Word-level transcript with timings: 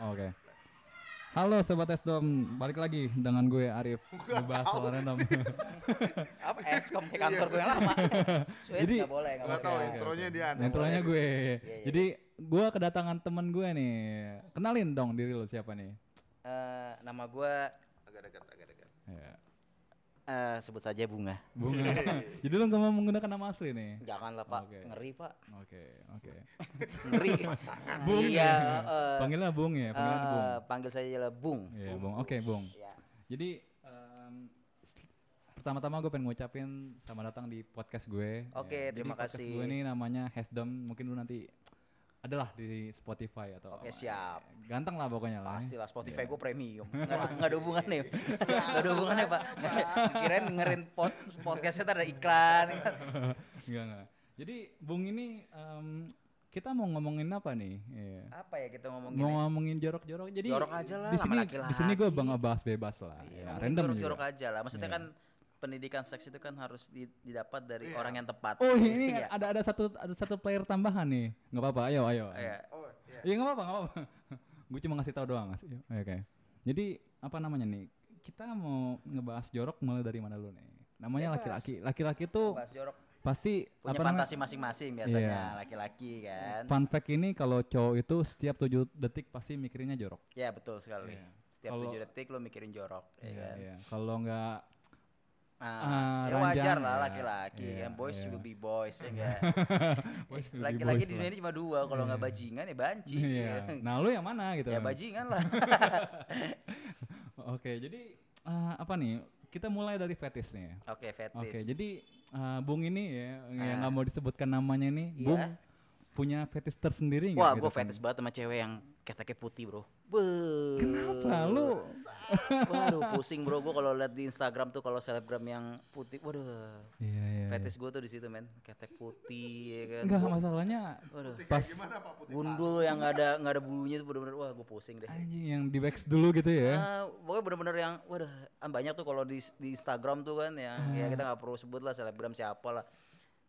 Oke. 0.00 0.28
Halo 1.34 1.58
sobat 1.60 1.90
Esdom, 1.90 2.22
balik 2.56 2.78
lagi 2.78 3.10
dengan 3.10 3.42
gue 3.44 3.66
Arif 3.66 3.98
ngebahas 4.24 4.70
soal 4.70 4.86
random. 4.88 5.18
Apa 6.46 6.60
Edscom 6.62 7.04
kayak 7.10 7.22
kantor 7.26 7.46
gue 7.48 7.58
yang 7.58 7.70
lama. 7.74 7.92
Sweet 8.64 8.80
Jadi- 8.86 8.98
nggak 9.02 9.10
boleh, 9.10 9.32
nggak 9.34 9.42
Nggak 9.42 9.58
boleh. 9.58 9.66
tahu 9.66 9.74
oke, 9.76 9.90
intronya 9.90 10.26
dia 10.30 10.44
aneh. 10.46 10.62
Intronya 10.62 11.00
gue. 11.02 11.26
Iya, 11.26 11.58
iya. 11.58 11.82
Jadi 11.84 12.04
gue 12.38 12.64
kedatangan 12.70 13.16
temen 13.18 13.46
gue 13.50 13.66
nih. 13.68 13.94
Kenalin 14.54 14.88
dong 14.94 15.10
diri 15.12 15.34
lo 15.34 15.42
siapa 15.44 15.74
nih? 15.74 15.90
Eh, 16.44 16.92
nama 17.02 17.26
gue 17.26 17.52
Agak 18.06 18.20
dekat, 18.22 18.42
agak 18.46 18.66
dekat. 18.70 18.88
Ya. 19.10 19.32
Eh, 20.24 20.56
sebut 20.58 20.80
saja 20.80 21.04
Bunga. 21.04 21.36
Bunga. 21.52 21.92
Jadi 22.38 22.54
lo 22.54 22.64
nggak 22.64 22.80
mau 22.80 22.90
menggunakan 22.90 23.28
nama 23.28 23.44
asli 23.48 23.70
nih? 23.70 24.00
Janganlah 24.02 24.42
Pak, 24.42 24.60
Oke. 24.64 24.80
ngeri 24.84 25.10
Pak, 25.12 25.32
Oke, 25.58 25.82
oke. 26.10 26.32
ngeri. 27.08 27.30
Bung 28.06 28.24
Iya, 28.24 28.40
ya? 28.42 28.54
eh, 28.82 29.18
Panggilnya 29.20 29.50
Bung 29.50 29.72
ya, 29.74 29.90
panggilan 29.90 30.20
Bung. 30.24 30.40
eh, 30.42 30.58
panggil 30.64 30.90
saja 30.90 31.08
lah 31.18 31.30
Bung. 31.30 31.60
Iya, 31.72 31.92
Bung. 31.94 32.14
Oke, 32.16 32.36
Bung. 32.40 32.64
Ya. 32.74 32.92
Jadi 33.26 33.48
em, 33.82 34.34
s- 34.80 34.96
pertama-tama 35.52 35.98
gue 35.98 36.10
pengen 36.10 36.26
ngucapin 36.26 36.68
selamat 37.00 37.24
datang 37.30 37.44
di 37.46 37.62
podcast 37.62 38.04
gue. 38.06 38.48
Oke, 38.52 38.88
Ya, 38.88 38.92
terima 38.92 39.12
jadi 39.12 39.20
podcast 39.20 39.34
kasih. 39.36 39.50
gue 39.50 39.64
ini 39.66 39.78
namanya 39.80 40.28
Hasdom. 40.30 40.68
Mungkin 40.86 41.04
lu 41.04 41.14
nanti 41.14 41.48
adalah 42.24 42.48
di 42.56 42.88
Spotify 42.90 43.52
atau 43.52 43.76
Oke, 43.76 43.88
apa. 43.88 43.92
siap. 43.92 44.40
Ganteng 44.64 44.96
lah 44.96 45.06
pokoknya 45.06 45.44
lah. 45.44 45.60
Pastilah 45.60 45.84
Spotify 45.84 46.24
Iya. 46.24 46.30
gue 46.32 46.38
premium. 46.40 46.88
Nggak, 46.96 47.04
ada- 47.12 47.32
nggak 47.36 47.48
ada 47.52 47.56
hubungannya. 47.60 48.02
Nggak 48.40 48.80
ada 48.80 48.90
hubungannya 48.90 49.26
Pak. 49.28 49.42
Kirain 50.24 50.44
dengerin 50.48 50.82
pod, 50.90 51.12
podcastnya 51.44 51.84
ada 51.86 52.00
iklan. 52.02 52.66
Enggak, 53.68 53.84
enggak. 53.84 54.06
Jadi 54.34 54.56
Bung 54.76 55.04
ini 55.04 55.44
em, 55.46 55.86
kita 56.48 56.72
mau 56.72 56.88
ngomongin 56.88 57.28
apa 57.28 57.52
nih? 57.52 57.76
Iya. 57.86 58.22
Apa 58.34 58.54
ya 58.56 58.68
kita 58.72 58.86
ngomongin? 58.88 59.16
Mau 59.16 59.28
ya? 59.28 59.34
ngomongin 59.44 59.76
jorok-jorok. 59.78 60.26
Jadi 60.32 60.48
Jorok 60.48 60.72
aja 60.72 60.94
lah, 60.96 61.10
Di 61.12 61.18
sini 61.18 61.36
di 61.44 61.74
sini 61.76 61.92
gue 61.92 62.08
bang 62.08 62.28
bahas 62.34 62.60
bebas 62.60 62.96
lah. 62.98 63.20
Iya, 63.26 63.42
ya, 63.42 63.52
random 63.58 63.84
jorok-jorok 63.92 64.18
juga. 64.18 64.32
aja 64.32 64.46
lah. 64.48 64.60
Maksudnya 64.62 64.88
Iya. 64.88 64.96
kan 64.96 65.02
pendidikan 65.64 66.04
seks 66.04 66.28
itu 66.28 66.36
kan 66.36 66.52
harus 66.54 66.86
di- 66.86 67.08
didapat 67.20 67.64
dari 67.64 67.88
Iya. 67.88 67.96
orang 67.96 68.14
yang 68.14 68.26
tepat. 68.26 68.60
Oh 68.60 68.76
ini 68.76 69.08
Iya. 69.16 69.26
ada 69.28 69.46
ada 69.50 69.60
satu 69.60 69.88
ada 69.90 70.12
satu 70.12 70.36
player 70.36 70.60
tambahan 70.62 71.08
nih. 71.08 71.26
Nggak 71.48 71.62
apa-apa, 71.64 71.82
ayo 71.88 72.02
ayo. 72.04 72.26
Iya. 72.30 72.56
Oh, 72.68 72.84
iya. 73.08 73.20
Iya 73.22 73.32
nggak 73.34 73.46
apa-apa, 73.46 73.62
nggak 73.62 73.74
apa-apa. 73.74 74.00
gue 74.70 74.80
cuma 74.80 74.94
ngasih 74.96 75.12
tahu 75.12 75.26
doang. 75.26 75.46
ngasih- 75.50 75.68
Oke. 75.72 75.96
oke. 75.96 76.16
Jadi 76.64 76.84
apa 77.18 77.36
namanya 77.38 77.64
nih? 77.64 77.84
Kita 78.20 78.44
mau 78.50 79.00
ngebahas 79.02 79.48
jorok 79.48 79.80
mulai 79.80 80.00
dari 80.00 80.16
mana 80.18 80.36
dulu 80.36 80.52
nih? 80.52 80.64
Namanya 80.96 81.28
Bebas. 81.30 81.40
laki-laki. 81.40 81.74
Laki-laki 81.80 82.24
tuh 82.26 82.52
Bahas 82.54 82.68
jorok 82.70 82.96
pasti 83.20 83.64
punya 83.80 83.88
apa 83.90 84.02
namanya? 84.02 84.20
fantasi 84.20 84.34
masing-masing 84.36 84.90
biasanya 84.94 85.24
Iya. 85.26 85.56
laki-laki 85.56 86.12
kan. 86.22 86.60
Fun 86.64 86.84
fact 86.86 87.08
ini 87.08 87.32
kalau 87.32 87.60
cowok 87.60 87.94
itu 87.98 88.16
setiap 88.22 88.56
7 88.58 88.84
detik 88.90 89.28
pasti 89.28 89.56
mikirinnya 89.56 89.94
jorok. 89.94 90.20
Ya 90.32 90.48
betul 90.48 90.76
sekali. 90.78 91.12
Iya. 91.12 91.28
Setiap 91.54 91.72
tujuh 91.78 92.00
detik 92.02 92.28
lo 92.28 92.36
mikirin 92.36 92.68
jorok, 92.70 93.08
ya 93.16 93.24
Iya, 93.24 93.40
kan. 93.40 93.56
iya. 93.58 93.74
Kalau 93.82 94.20
nggak 94.20 94.56
Ah, 95.64 95.80
Ah, 95.80 96.22
ya 96.28 96.34
wajar 96.36 96.76
lah 96.76 96.92
ya. 96.92 97.00
laki-laki 97.08 97.64
Iya, 97.64 97.82
kan 97.82 97.90
boys 97.94 98.18
iya. 98.18 98.26
will 98.28 98.38
be 98.38 98.52
boys 98.52 98.94
ya 98.94 99.06
enggak. 99.08 99.36
Be 100.28 100.36
Laki-laki 100.54 101.00
di 101.00 101.06
dunia 101.10 101.26
ini 101.26 101.36
cuma 101.40 101.50
dua, 101.50 101.78
kalau 101.84 102.04
nggak 102.04 102.14
Iya. 102.14 102.24
bajingan 102.28 102.64
ya 102.66 102.74
banci. 102.76 103.14
Iya. 103.16 103.52
Nah, 103.80 103.96
lu 103.96 104.08
yang 104.08 104.20
mana 104.20 104.54
gitu? 104.54 104.68
ya 104.68 104.78
bajingan 104.78 105.24
lah. 105.26 105.40
Oke, 107.50 107.70
jadi 107.78 108.00
eh, 108.44 108.72
apa 108.76 108.92
nih? 108.94 109.20
Kita 109.48 109.66
mulai 109.68 109.94
dari 109.94 110.12
fetish 110.12 110.50
nih. 110.50 110.62
ya. 110.66 110.72
Oke, 110.90 111.06
fetis. 111.10 111.38
Oke, 111.40 111.58
jadi 111.64 111.88
eh, 112.30 112.58
Bung 112.60 112.82
ini 112.82 113.02
ya 113.08 113.24
yang 113.48 113.68
Ah. 113.70 113.74
nggak 113.80 113.90
mau 113.90 114.02
disebutkan 114.02 114.46
namanya 114.46 114.88
nih, 114.90 115.08
Iya. 115.14 115.24
Bung 115.24 115.40
punya 116.12 116.38
fetish 116.46 116.76
tersendiri 116.76 117.30
nggak? 117.30 117.40
Wah, 117.40 117.52
gitu 117.52 117.60
gue 117.60 117.70
kan? 117.70 117.76
fetish 117.80 117.98
banget 117.98 118.16
sama 118.20 118.30
cewek 118.30 118.56
yang 118.58 118.72
keteknya 119.02 119.36
putih, 119.36 119.64
bro. 119.64 119.82
Beuh. 120.06 120.76
Kenapa 120.78 121.36
lu? 121.48 121.68
Waduh, 122.70 123.00
pusing 123.16 123.44
bro. 123.44 123.60
Gue 123.60 123.72
kalau 123.72 123.92
lihat 123.92 124.12
di 124.12 124.26
Instagram 124.26 124.70
tuh 124.70 124.80
kalau 124.80 124.98
selebgram 124.98 125.44
yang 125.44 125.64
putih, 125.90 126.18
waduh. 126.24 126.44
Iya, 126.98 127.24
iya. 127.24 127.46
Fetish 127.52 127.76
gue 127.76 127.88
tuh 127.90 128.02
di 128.02 128.10
situ, 128.10 128.26
men. 128.26 128.48
Ketek 128.64 128.96
putih, 128.96 129.52
ya 129.70 129.84
kan. 129.88 130.02
Enggak 130.08 130.20
masalahnya 130.26 130.80
Waduh. 131.12 131.34
Putih 131.36 131.46
Pas- 131.48 131.68
gimana 131.68 131.96
Pak 132.00 132.12
Putih? 132.18 132.32
Gundul 132.34 132.74
yang 132.82 132.96
nggak 132.98 133.12
ada 133.14 133.28
nggak 133.40 133.52
ada 133.54 133.62
bulunya 133.62 133.96
tuh 134.00 134.06
bener-bener 134.08 134.34
wah 134.34 134.50
gue 134.50 134.66
pusing 134.66 134.96
deh. 134.98 135.08
anjing 135.08 135.44
yang 135.44 135.62
di 135.68 135.78
wax 135.78 136.04
dulu 136.08 136.32
gitu 136.34 136.50
ya. 136.50 136.74
Ah, 136.76 137.02
pokoknya 137.24 137.42
bener-bener 137.44 137.76
yang 137.78 137.94
waduh 138.08 138.30
ah, 138.60 138.70
banyak 138.70 138.92
tuh 138.96 139.04
kalau 139.06 139.22
di 139.22 139.38
di 139.60 139.68
Instagram 139.72 140.24
tuh 140.24 140.40
kan 140.40 140.52
yang 140.56 140.78
ya 140.92 141.06
kita 141.08 141.22
nggak 141.22 141.40
perlu 141.40 141.56
sebut 141.56 141.80
lah 141.80 141.92
selebgram 141.92 142.32
siapa 142.32 142.68
lah. 142.70 142.84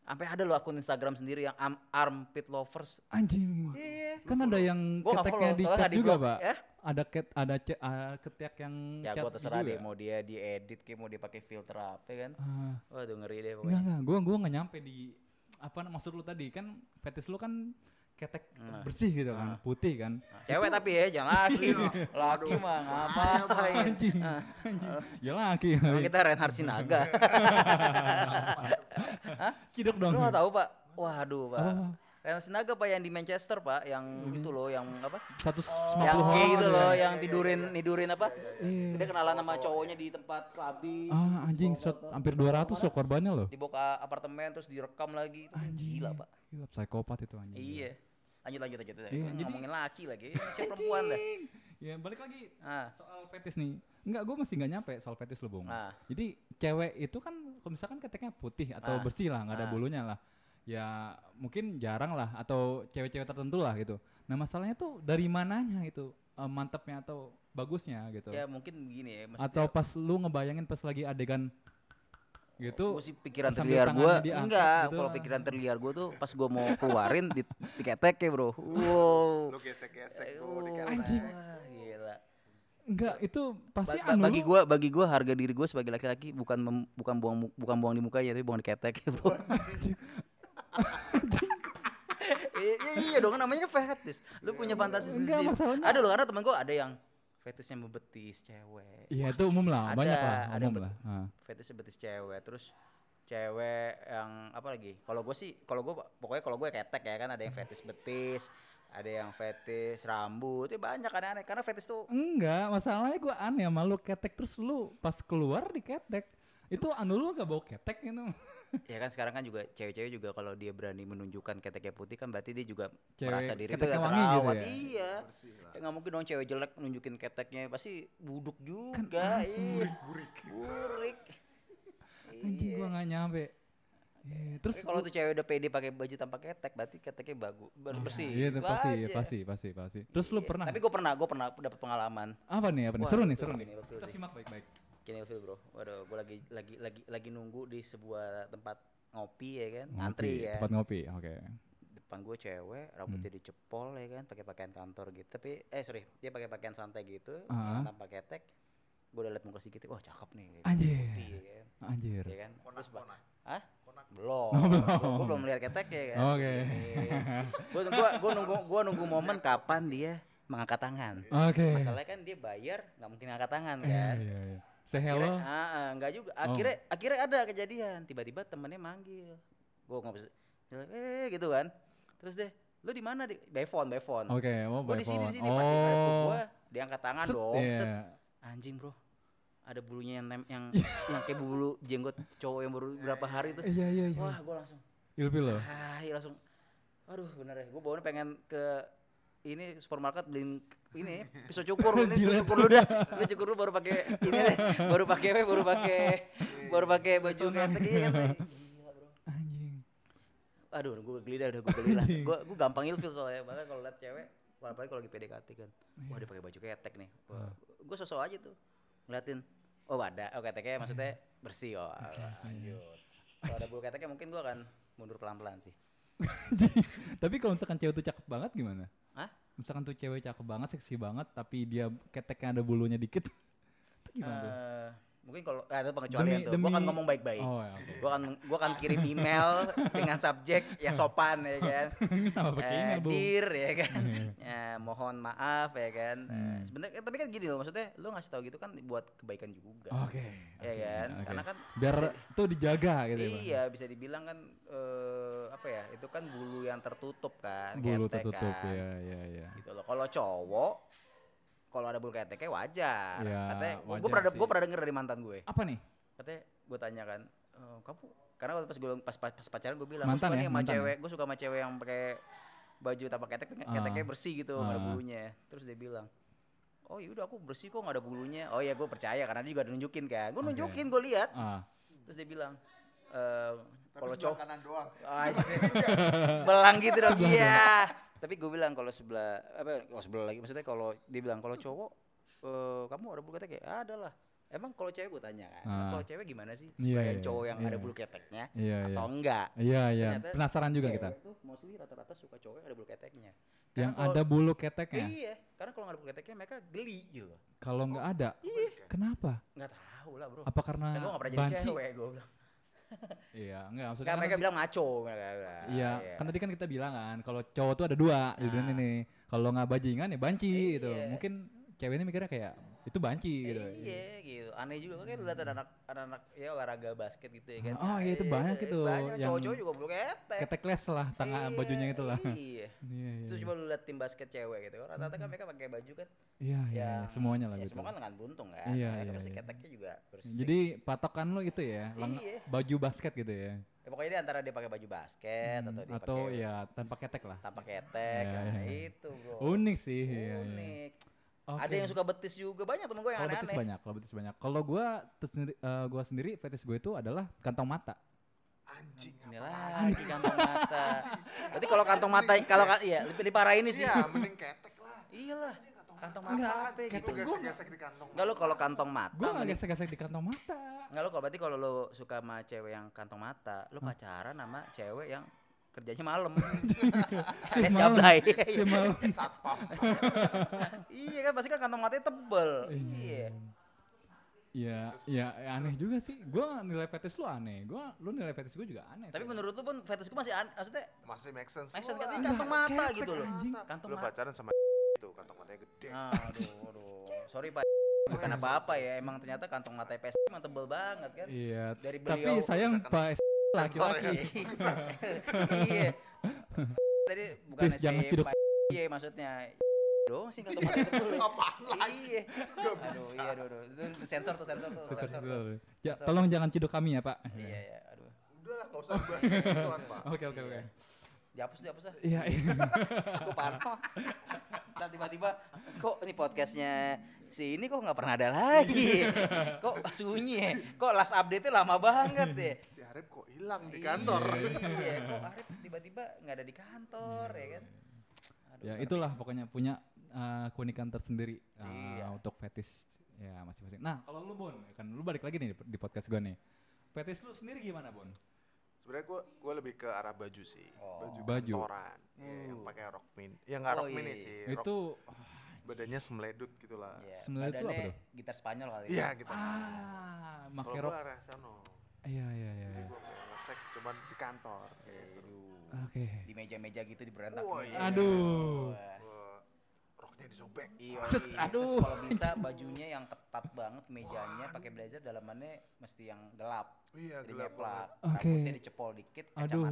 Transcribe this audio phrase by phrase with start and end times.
[0.06, 3.02] Sampai ada loh akun Instagram sendiri yang am- armpit lovers.
[3.10, 3.74] Anjing.
[3.74, 4.22] Iya.
[4.22, 6.38] Kan ada yang keteknya di juga, di-block, Pak.
[6.46, 6.56] ya.
[6.86, 9.68] Ada cat ada ce- ah, ketiak yang Ya cat gue terserah juga.
[9.68, 12.32] deh mau dia diedit kayak mau dia pakai filter apa kan.
[12.38, 13.80] Ah, Waduh ngeri deh enggak pokoknya.
[13.82, 15.12] enggak, gua gua nggak nyampe di
[15.58, 17.74] apa maksud lu tadi kan fetish lu kan
[18.16, 18.80] ketek Nah.
[18.80, 20.22] bersih gitu kan, putih kan.
[20.46, 21.68] Cewek tapi ya jangan laki.
[22.16, 23.76] laki mah ngapain.
[23.90, 24.18] Anjing.
[24.22, 24.40] Ah,
[25.20, 25.76] Ya laki.
[25.76, 27.10] Emang kita Reinhard Sinaga.
[29.74, 30.12] Cidok dong.
[30.12, 30.68] Lu nggak tahu pak?
[30.96, 31.62] Waduh pak.
[32.26, 34.02] Reinhard Sinaga pak yang di Manchester pak, yang
[34.34, 35.22] itu loh, yang apa?
[35.38, 36.74] 150 yang gay itu ya.
[36.74, 38.34] loh, yang tidurin tidurin apa?
[38.58, 38.98] Iya.
[38.98, 41.06] Dia kenalan sama cowoknya di tempat klabi.
[41.08, 43.48] Ah, anjing shot hampir 200 loh korbannya loh.
[43.48, 45.46] Dibawa ke apartemen terus direkam lagi.
[45.46, 46.02] Itu Anjing.
[46.02, 46.28] Gila pak.
[46.50, 47.62] Gila psikopat itu anjing.
[47.62, 47.90] Iya.
[48.42, 48.96] Lanjut lanjut lanjut.
[48.98, 50.28] Iya, Gua jadi- ngomongin laki lagi.
[50.34, 51.20] Cewek perempuan dah.
[51.78, 52.90] Ya balik lagi Ah.
[52.92, 53.78] soal fetish nih.
[54.02, 55.66] Enggak, gue masih nggak nyampe soal fetish lo, Bung.
[55.66, 55.94] Ah.
[56.06, 59.02] Jadi cewek itu kan kalau misalkan keteknya putih atau Ah.
[59.02, 59.70] bersih lah, nggak ada Ah.
[59.70, 60.18] bulunya lah.
[60.66, 64.02] Ya mungkin jarang lah atau cewek-cewek tertentu lah gitu.
[64.26, 68.34] Nah masalahnya tuh dari mananya itu eh, mantepnya atau bagusnya gitu.
[68.34, 69.24] Ya mungkin begini ya.
[69.38, 71.54] Atau pas lu ngebayangin pas lagi adegan
[72.56, 72.96] gitu.
[73.04, 76.48] sih pikiran terliar gue tangannya diangkat enggak gitu kalau pikiran terliar gue tuh pas gue
[76.48, 77.44] mau keluarin di
[77.76, 81.20] diketek ya bro wow Lu gesek-gesek Uh, Anjing.
[81.20, 82.16] wah, gila
[82.86, 83.42] Enggak, itu
[83.74, 86.88] pasti Ba- ba- anu bagi gue bagi gue harga diri gue sebagai laki-laki bukan mem-
[86.96, 89.36] bukan buang bukan buang di muka ya tapi buang di ketek ya bro
[92.56, 96.26] iya, iya, iya dong namanya fetish lu punya fantasi Enggak, sendiri masalahnya- ada loh karena
[96.26, 96.92] temen gue ada yang
[97.40, 100.94] fetishnya membetis cewek Iya itu umum lah, Ada, banyak lah, ada umum bet- lah.
[101.04, 101.26] Ah.
[101.44, 102.64] fetishnya betis cewek terus
[103.24, 107.30] cewek yang apa lagi kalau gue sih kalau gue pokoknya kalau gue ketek ya kan
[107.32, 108.50] ada yang fetish betis
[108.88, 113.82] ada yang fetish rambut itu banyak aneh-aneh karena fetish tuh Enggak, masalahnya gue aneh sama
[113.84, 116.26] lu ketek terus lu pas keluar di ketek.
[116.66, 118.26] Itu anu lu gak bawa ketek gitu.
[118.92, 122.52] ya kan sekarang kan juga cewek-cewek juga kalau dia berani menunjukkan keteknya putih kan berarti
[122.52, 124.64] dia juga Cewek merasa diri itu wangi gitu terawat ya?
[124.66, 125.12] iya
[125.74, 130.36] ya nggak mungkin dong cewek jelek nunjukin keteknya pasti buduk Kan juga iya Burik.
[130.48, 131.20] burik
[132.26, 132.78] Anjing Iya.
[132.78, 133.44] gua gak nyampe.
[134.26, 138.26] Iya, terus kalau tuh cewek udah pede pakai baju tanpa ketek berarti keteknya bagus bersih
[138.26, 139.08] Iya, itu Itu pasti, aja.
[139.14, 140.00] pasti, pasti, pasti.
[140.10, 140.50] Terus lu Iya.
[140.50, 142.84] pernah tapi gue pernah gue pernah dapat pengalaman apa nih?
[142.90, 143.06] Apa nih?
[143.06, 143.68] Seru nih, seru nih.
[143.70, 144.66] Kita simak baik-baik.
[145.06, 148.78] Gini ilfil bro waduh gue lagi lagi lagi lagi nunggu di sebuah tempat
[149.14, 151.34] ngopi ya kan Ngopi, ngantri ya Tempat ngopi, oke.
[151.96, 153.38] depan gue cewek rambutnya Hmm.
[153.38, 157.46] dicepol ya kan pakai pakaian kantor gitu tapi eh sorry dia pakai pakaian santai gitu
[157.48, 157.82] Ah.
[157.82, 158.42] tanpa ketek
[159.08, 160.90] gue udah liat muka sedikit wah cakep nih kayak Anjir.
[160.92, 162.24] putih, ya kan Anjir.
[162.26, 163.20] ya kan Konak konak.
[163.44, 163.62] Hah?
[163.82, 164.06] Konak.
[164.12, 165.16] belum Oh, belum.
[165.16, 166.54] gue belum lihat ketek ya kan Oke.
[167.72, 170.14] gue gua, gua nunggu gua nunggu momen kapan dia
[170.46, 171.16] mengangkat tangan
[171.48, 171.74] Oke.
[171.74, 174.60] masalahnya kan dia bayar nggak mungkin angkat tangan Iya, kan iya, iya.
[174.86, 175.42] Say Akhirnya, hello.
[175.42, 176.30] ah, ah, enggak juga.
[176.32, 176.46] Oh.
[176.46, 178.00] Akhirnya akhirnya ada kejadian.
[178.06, 179.34] Tiba-tiba temennya manggil.
[179.86, 180.28] Gua nggak bisa.
[180.68, 181.66] bilang, Eh gitu kan.
[182.22, 182.50] Terus deh,
[182.80, 184.30] lu di mana di by phone, by phone.
[184.30, 185.82] Oke, mau Gua by di sini di sini pasti oh.
[185.82, 186.24] Oh.
[186.30, 187.56] gua diangkat tangan Set, dong.
[187.58, 187.74] iya.
[187.74, 187.90] Set.
[188.46, 188.92] Anjing, Bro.
[189.66, 190.64] Ada bulunya yang nem- yang
[191.12, 193.64] yang kayak bulu jenggot cowok yang baru berapa hari tuh.
[193.66, 194.20] Iya, iya, iya.
[194.22, 194.78] Wah, gua langsung
[195.16, 195.62] Ilfil loh.
[195.64, 196.36] ah, iya langsung
[197.06, 197.66] aduh bener ya.
[197.74, 198.86] Gua bawanya pengen ke
[199.46, 200.58] ini supermarket beliin
[200.98, 201.94] ini pisau cukur.
[202.02, 202.86] Ini gua cukur dulu dah.
[203.20, 203.94] Lu cukur dulu baru pakai
[204.24, 204.58] ini deh.
[204.90, 206.02] Baru pakai apa baru pakai
[206.72, 208.32] baru pakai baju ketek iya kan.
[209.30, 209.76] Anjing.
[210.76, 212.24] aduh gue geli dah udah gue geli lah Anjing.
[212.24, 213.44] gue gue gampang ilfil soalnya.
[213.44, 214.26] Bahkan kalau liat cewek
[214.66, 215.70] apalagi kalau lagi PDKT kan.
[215.70, 216.10] Iya.
[216.10, 217.10] wah dia pakai baju ketek nih.
[217.30, 217.52] Ah.
[217.62, 218.56] gue sosok aja tuh.
[219.06, 219.40] Ngeliatin
[219.92, 220.26] oh ada.
[220.34, 221.78] Oh keteknya maksudnya bersih.
[221.78, 221.92] Oh
[222.42, 222.98] lanjut.
[223.46, 224.58] Kalau ada bulu keteknya mungkin gue akan
[224.96, 225.76] mundur pelan pelan sih
[227.22, 228.86] Tapi kalau misalkan cewek tuh cakep banget gimana?
[229.16, 229.30] Hah?
[229.56, 233.28] Misalkan tuh cewek cakep banget, seksi banget, tapi dia keteknya ada bulunya dikit.
[234.04, 234.54] itu gimana tuh?
[235.26, 237.58] Eh, mungkin kalau ah, itu pengecualian Demi- tuh gue akan demi- ngomong baik baik Oh,
[237.58, 237.94] ya, oke.
[237.98, 239.50] gue akan gua akan kirim email
[239.98, 241.88] dengan subjek yang sopan ya kan
[242.62, 244.02] Eh, dear ya kan
[244.46, 246.62] ya, mohon maaf ya kan Eh, Hmm.
[246.64, 250.26] sebenarnya tapi kan gini loh maksudnya lu ngasih tahu gitu kan buat kebaikan juga Oke.
[250.56, 251.26] ya oke, kan oke.
[251.26, 254.38] karena kan biar bisa- tuh dijaga gitu ya, iya bisa dibilang kan
[254.68, 258.72] eh, apa ya itu kan bulu yang tertutup kan Bulu ketek tertutup kan.
[258.72, 259.48] ya, ya, ya.
[259.56, 260.74] gitu loh kalau cowok
[261.76, 265.20] kalau ada bulu keteknya wajar Ya, katanya gue wajar pernah gue pernah denger dari mantan
[265.20, 265.78] gue Apa nih?
[266.16, 267.22] katanya gue tanya kan
[267.54, 268.04] "Eh, kamu
[268.36, 270.48] karena waktu pas gue pas, pas, pas pacaran gue bilang Mantan gue suka ya, nih
[270.48, 270.76] sama mantan ya?
[270.78, 272.02] cewek gue suka sama cewek yang pakai
[272.78, 273.74] baju tanpa ketek Ah.
[273.74, 274.86] keteknya bersih gitu nggak ada Ah.
[274.86, 276.06] bulunya terus dia bilang
[276.86, 279.62] oh yaudah aku bersih kok nggak ada bulunya oh ya gue percaya karena dia juga
[279.62, 280.48] ada nunjukin kan gue Oke.
[280.48, 281.60] nunjukin gue lihat Ah,
[282.06, 282.54] terus dia bilang
[283.10, 283.54] "Eh,
[283.94, 284.92] kalau cowok kanan doang.
[285.02, 285.56] Anjir.
[286.48, 287.88] belang gitu dong iya
[288.26, 291.90] tapi gue bilang kalau sebelah apa oh sebelah lagi maksudnya kalau dia bilang kalau cowok
[292.42, 294.14] eh, kamu ada bulu ketek ya ada lah
[294.48, 295.90] emang kalau cewek gue tanya kan Ah.
[295.92, 297.68] kalau cewek gimana sih Iya, supaya iya, cowok yang iya.
[297.68, 298.88] ada bulu keteknya iya, iya.
[298.88, 300.08] atau enggak Iya, iya.
[300.12, 301.10] Ternyata Penasaran juga cewek kita.
[301.22, 303.32] tuh mostly rata-rata suka cowok yang ada bulu keteknya
[303.76, 305.06] Yang kalau- ada bulu keteknya.
[305.08, 308.30] iya karena kalau nggak ada bulu keteknya mereka geli gitu Kalau nggak ada,
[308.88, 309.32] kenapa?
[309.54, 311.58] nggak tahu lah bro Apa karena kan gue nggak pernah jadi banci?
[311.62, 312.30] cewek gue bilang
[313.46, 315.68] Iya, enggak maksudnya kan kan mereka bilang maco mereka bilang.
[315.76, 318.92] Iya, kan tadi kan kita bilang kan kalau cowok tuh ada dua di dunia ini.
[319.28, 320.88] Kalau nggak bajingan ya banci gitu.
[320.88, 321.12] Iya.
[321.12, 321.32] Mungkin
[321.76, 322.54] cewek ini mikirnya kayak
[322.86, 323.62] itu banci gitu.
[323.82, 324.50] Iya gitu.
[324.54, 327.76] Aneh juga kan lihat ada anak anak ya olahraga basket gitu ya kan.
[327.82, 330.40] Oh, iya, itu banyak itu Banyak yang cowok-cowok juga bulu ketek.
[330.46, 332.20] Ketek les lah tangan Iya, bajunya itu lah.
[332.22, 332.68] Iya.
[332.86, 333.26] Iya, iya.
[333.26, 334.78] Itu coba lu lihat tim basket cewek gitu.
[334.86, 337.74] Rata-rata kan mereka pakai baju kan Iya, iya, yang semuanya lah ya gitu.
[337.74, 338.70] semua kan lengan buntung kan.
[338.70, 339.38] Iya, mereka iya, pasti iya.
[339.42, 340.36] keteknya juga bersih.
[340.38, 342.38] Jadi patokan lo itu ya, Iya.
[342.46, 343.54] baju basket gitu ya.
[343.86, 346.96] ya, pokoknya dia antara dia pakai baju basket Hmm, atau dia atau pakai ya tanpa
[347.02, 347.38] ketek lah.
[347.42, 348.24] tanpa ketek.
[348.26, 348.80] Iya, nah, iya.
[348.94, 349.36] itu bro.
[349.42, 350.04] Unik sih.
[350.06, 351.15] iya, iya.
[351.46, 351.62] Oke.
[351.62, 353.60] Ada yang suka betis juga banyak temen gue yang Kalau betis aneh-aneh.
[353.62, 354.34] banyak, kalau betis banyak.
[354.36, 357.94] Kalau gua tuh sendiri, eh, gua sendiri fetish gue itu adalah kantong mata.
[358.66, 359.50] Anjing Ini apa?
[359.86, 360.84] lagi kantong mata.
[361.54, 363.86] Berarti kalau kantong mata kalau ka- iya lebih, parah ini sih.
[363.86, 364.98] Iya, mending ketek lah.
[365.08, 365.54] Iyalah.
[365.54, 366.68] Anjing, Kantong mata mata apaan?
[366.68, 367.12] apa Lu gitu.
[367.16, 368.10] gesek-gesek di kantong.
[368.12, 369.16] Enggak lo kalau kantong mata.
[369.16, 370.60] Gua nggak gesek-gesek di kantong mata.
[370.90, 374.66] Enggak lo kalau berarti kalau lo suka sama cewek yang kantong mata, lo pacaran sama
[374.72, 375.24] cewek yang
[375.76, 376.32] kerjanya malam.
[377.54, 378.00] Alias malam.
[378.00, 378.18] jablay.
[378.24, 378.96] Si malam.
[379.12, 379.58] Satpam.
[381.04, 382.52] iya kan pasti kan kantong matanya tebel.
[382.72, 383.28] Iya.
[384.56, 386.16] Iya, iya ya aneh juga sih.
[386.24, 387.68] Gua nilai fetish lu aneh.
[387.68, 389.12] Gua lu nilai fetish gua juga aneh.
[389.12, 389.30] Tapi sih.
[389.30, 391.76] menurut lo pun fetish gue masih an maksudnya Masih make sense.
[391.76, 392.24] make sense Lu kan lah.
[392.24, 393.28] kantong mata ketek gitu loh.
[393.68, 394.06] Kantong Lu mata.
[394.08, 394.50] pacaran sama
[394.96, 395.88] itu kantong matanya gede.
[395.92, 397.04] Aduh, aduh.
[397.28, 397.68] Sorry Pak.
[398.06, 401.28] Bukan apa-apa ya, emang ternyata kantong mata PS emang tebel banget kan.
[401.28, 401.76] Iya.
[401.76, 404.06] Dari Tapi beliau sayang misalkan Pak laki-laki.
[404.06, 404.74] ya.
[405.70, 405.90] iya.
[407.06, 408.04] Tadi bukan Please, jangan.
[408.04, 408.34] Pak.
[408.74, 409.32] Iya maksudnya.
[410.10, 411.18] Doang sih kantong mata tebel.
[411.18, 411.98] Apaan lagi?
[412.14, 412.22] Iya.
[412.62, 412.76] Aduh,
[413.18, 413.62] iya aduh, aduh.
[413.66, 415.58] Itu sensor tuh, sensor tuh, Sensor, sensor tuh.
[415.82, 417.18] Ya, tolong jangan ciduk kami ya, Pak.
[417.34, 418.10] Iya, iya, aduh.
[418.46, 420.00] Udah lah, gak usah dibahas kayak gituan, Pak.
[420.14, 420.60] Oke, oke, oke.
[421.36, 421.94] Dihapus, dihapus ah.
[422.00, 422.52] Iya, iya.
[423.20, 423.76] Aku parno.
[424.76, 425.36] Ntar tiba-tiba
[425.84, 426.96] kok ini podcastnya
[427.28, 429.04] si ini kok nggak pernah ada lagi.
[429.60, 430.52] kok sunyi ya?
[430.80, 432.54] Kok last update-nya lama banget ya?
[432.76, 434.24] Si Arif kok hilang di kantor.
[434.80, 437.64] Iya, kok Arif tiba-tiba nggak ada di kantor ya kan?
[438.56, 439.76] Aduh, Ya, itulah pokoknya punya
[440.16, 442.16] uh, keunikan tersendiri uh, Iya.
[442.16, 442.72] untuk fetish
[443.20, 443.84] ya masing-masing.
[443.84, 446.36] Nah, kalau lu Bon, kan lu balik lagi nih di, di podcast gua nih.
[446.96, 448.08] Fetish lu sendiri gimana, Bon?
[448.86, 450.70] Sebenarnya gue gue lebih ke arah baju sih.
[450.78, 451.02] Oh.
[451.02, 451.54] Baju, Baju.
[451.58, 451.98] kantoran.
[452.16, 452.66] Iya, yang Uh.
[452.70, 453.36] pakai rok mini.
[453.44, 454.22] Ya nggak Oh, rok mini iya.
[454.22, 454.38] sih.
[454.48, 454.76] Itu
[455.66, 457.02] badannya semledut gitu lah.
[457.02, 457.94] Iya, Sebenarnya itu apa tuh?
[458.14, 458.86] gitar Spanyol kali.
[458.88, 459.32] Iya gitu.
[459.34, 460.94] ah, make Kalau rok.
[460.94, 461.54] arah sono.
[462.06, 462.68] Iya iya iya.
[462.70, 462.86] Jadi iya.
[462.86, 464.68] gue pengen nge-sex cuman di kantor.
[464.86, 465.42] Kayak seru.
[465.82, 466.06] Oke.
[466.22, 467.42] Di meja-meja gitu di berantak.
[467.42, 467.68] Wah, meja.
[467.68, 467.78] iya.
[467.90, 468.70] Aduh.
[468.70, 468.94] Wah.
[470.26, 470.70] Roknya disobek.
[470.82, 471.38] Iya, iya.
[471.46, 471.62] aduh.
[471.62, 476.68] Terus kalau bisa bajunya yang ketat banget, mejanya pakai blazer, dalamannya mesti yang gelap.
[476.96, 479.68] Iya Jadi gelap nyeplak, rambutnya dicepol dikit, Aduh.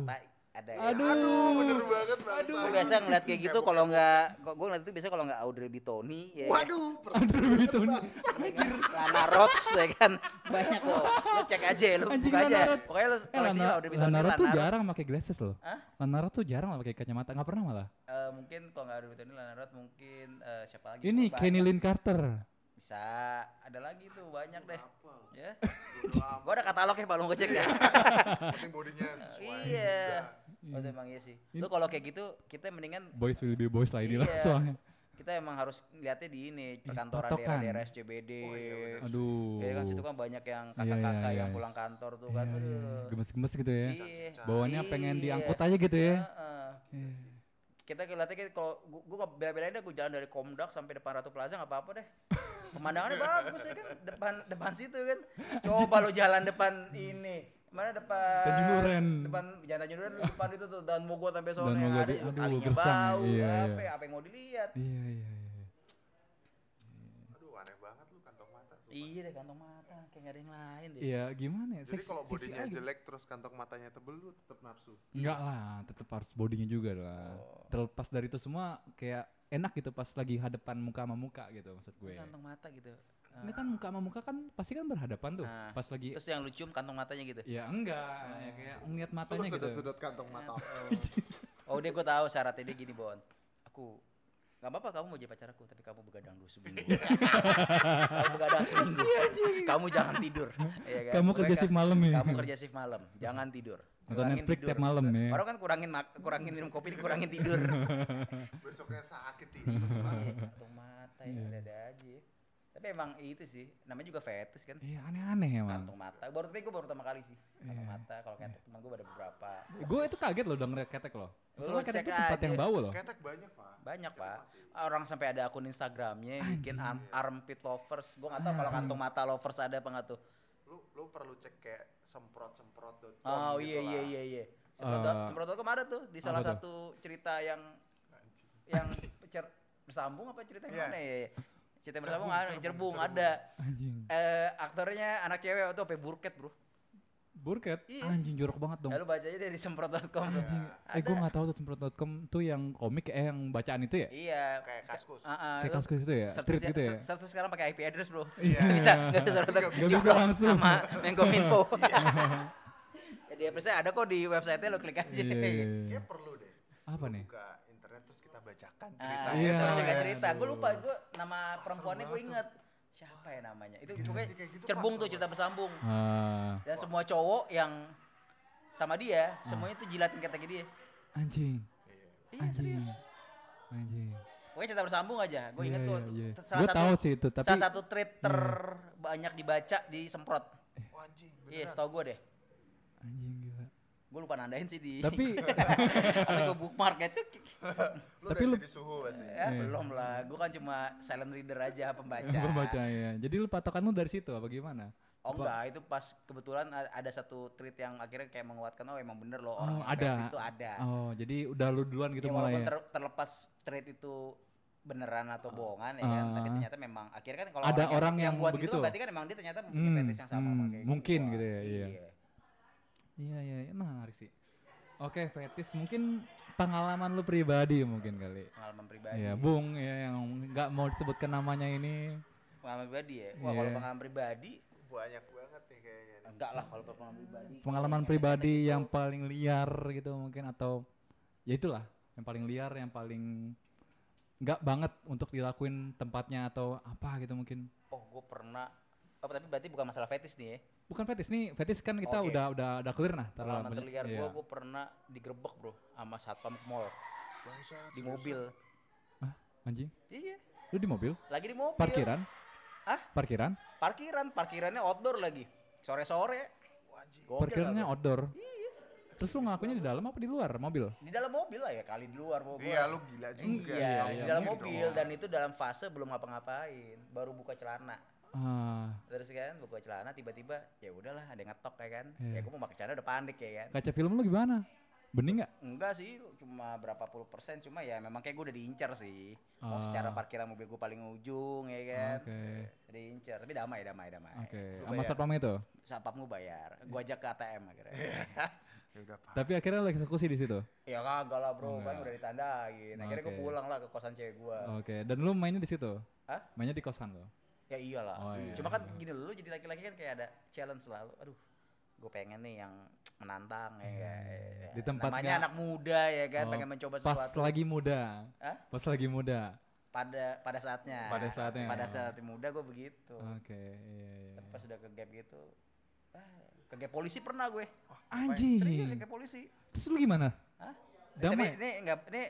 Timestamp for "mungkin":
18.32-18.62, 19.74-20.28, 220.86-221.20, 225.74-226.22, 227.84-228.16, 240.14-240.44, 247.34-247.66, 274.44-274.68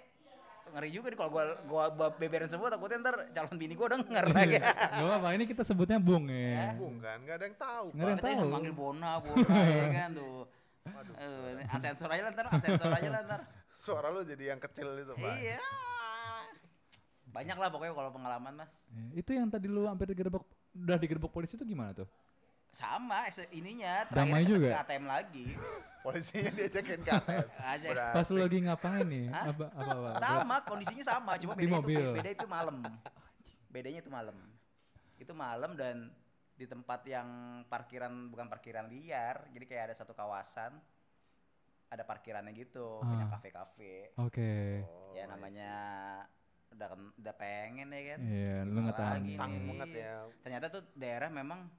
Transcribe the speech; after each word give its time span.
ngeri 0.72 0.90
juga 0.90 1.08
nih 1.08 1.18
kalau 1.18 1.32
gua 1.32 1.44
gua, 1.64 1.84
gua 1.92 2.08
beberin 2.12 2.48
semua 2.48 2.68
takutnya 2.68 2.98
ntar 3.00 3.16
calon 3.30 3.56
bini 3.56 3.74
gua 3.74 3.88
denger 3.92 4.26
lagi. 4.34 4.58
Gak 4.58 4.98
apa-apa, 4.98 5.28
ini 5.34 5.44
kita 5.44 5.62
sebutnya 5.62 5.98
Bung 5.98 6.26
ya. 6.28 6.74
Bung 6.74 6.98
kan, 6.98 7.20
nggak 7.20 7.36
ada 7.36 7.46
yang 7.46 7.58
tahu, 7.58 7.86
Nggak 7.92 8.06
ada 8.10 8.26
yang 8.26 8.40
tahu. 8.40 8.50
manggil 8.50 8.74
Bona, 8.74 9.12
Bona 9.20 9.58
ya 9.60 9.88
kan 10.00 10.10
tuh. 10.14 10.40
Waduh, 10.84 11.16
unsensor 11.70 12.10
aja 12.10 12.22
lah 12.22 12.32
ntar, 12.32 12.46
unsensor 12.50 12.90
aja 12.90 13.10
lah 13.10 13.22
ntar. 13.24 13.42
suara 13.74 14.08
lu 14.08 14.22
jadi 14.22 14.52
yang 14.52 14.60
kecil 14.60 14.88
itu, 14.98 15.14
Pak. 15.14 15.36
Iya. 15.38 15.60
Banyak 17.26 17.58
lah 17.58 17.68
pokoknya 17.68 17.94
kalau 17.94 18.12
pengalaman 18.12 18.54
mah. 18.62 18.70
Eh, 18.90 19.20
Itu 19.20 19.34
yang 19.34 19.50
tadi 19.50 19.66
lu 19.66 19.90
hampir 19.90 20.06
digerebek 20.06 20.44
udah 20.74 20.98
digerebek 20.98 21.30
polisi 21.30 21.54
itu 21.54 21.66
gimana 21.66 21.92
tuh? 21.94 22.08
Sama 22.74 23.22
ininya 23.54 24.10
Damai 24.10 24.42
terakhir 24.42 24.50
juga? 24.50 24.68
ke 24.68 24.78
ATM 24.82 25.06
lagi. 25.06 25.46
Polisinya 26.04 26.52
diajakin 26.52 27.00
ke 27.00 27.12
ATM. 27.14 27.46
Pas 28.12 28.28
lu 28.28 28.38
lagi 28.42 28.58
ngapain 28.60 29.06
nih? 29.06 29.26
Hah? 29.30 29.44
Apa 29.48 29.66
apa 29.72 29.92
apa? 29.94 30.10
Sama, 30.20 30.56
kondisinya 30.66 31.06
sama, 31.06 31.32
cuma 31.38 31.54
bedanya 31.54 31.80
mobil. 31.80 32.02
itu 32.02 32.18
beda 32.18 32.30
itu 32.34 32.48
malam. 32.50 32.78
Bedanya 33.70 34.00
itu 34.02 34.12
malam. 34.12 34.38
Itu 35.16 35.34
malam 35.34 35.72
dan 35.78 35.96
di 36.54 36.66
tempat 36.66 37.02
yang 37.06 37.28
parkiran 37.66 38.30
bukan 38.30 38.46
parkiran 38.46 38.86
liar, 38.86 39.46
jadi 39.50 39.66
kayak 39.66 39.84
ada 39.90 39.96
satu 39.96 40.14
kawasan 40.14 40.74
ada 41.88 42.02
parkirannya 42.02 42.58
gitu, 42.58 43.00
punya 43.00 43.26
Ah. 43.26 43.38
kafe-kafe. 43.38 44.18
Oke. 44.18 44.82
Oh, 44.82 45.14
ya 45.14 45.30
namanya 45.30 45.72
udah 46.74 46.90
udah 47.16 47.34
pengen 47.38 47.94
ya 47.94 48.02
kan. 48.14 48.20
Iya, 48.20 48.56
lu 48.66 48.80
Tang 48.90 49.22
nih? 49.22 49.38
banget 49.38 49.90
ya. 49.94 50.14
Ternyata 50.42 50.66
tuh 50.68 50.82
daerah 50.98 51.30
memang 51.30 51.70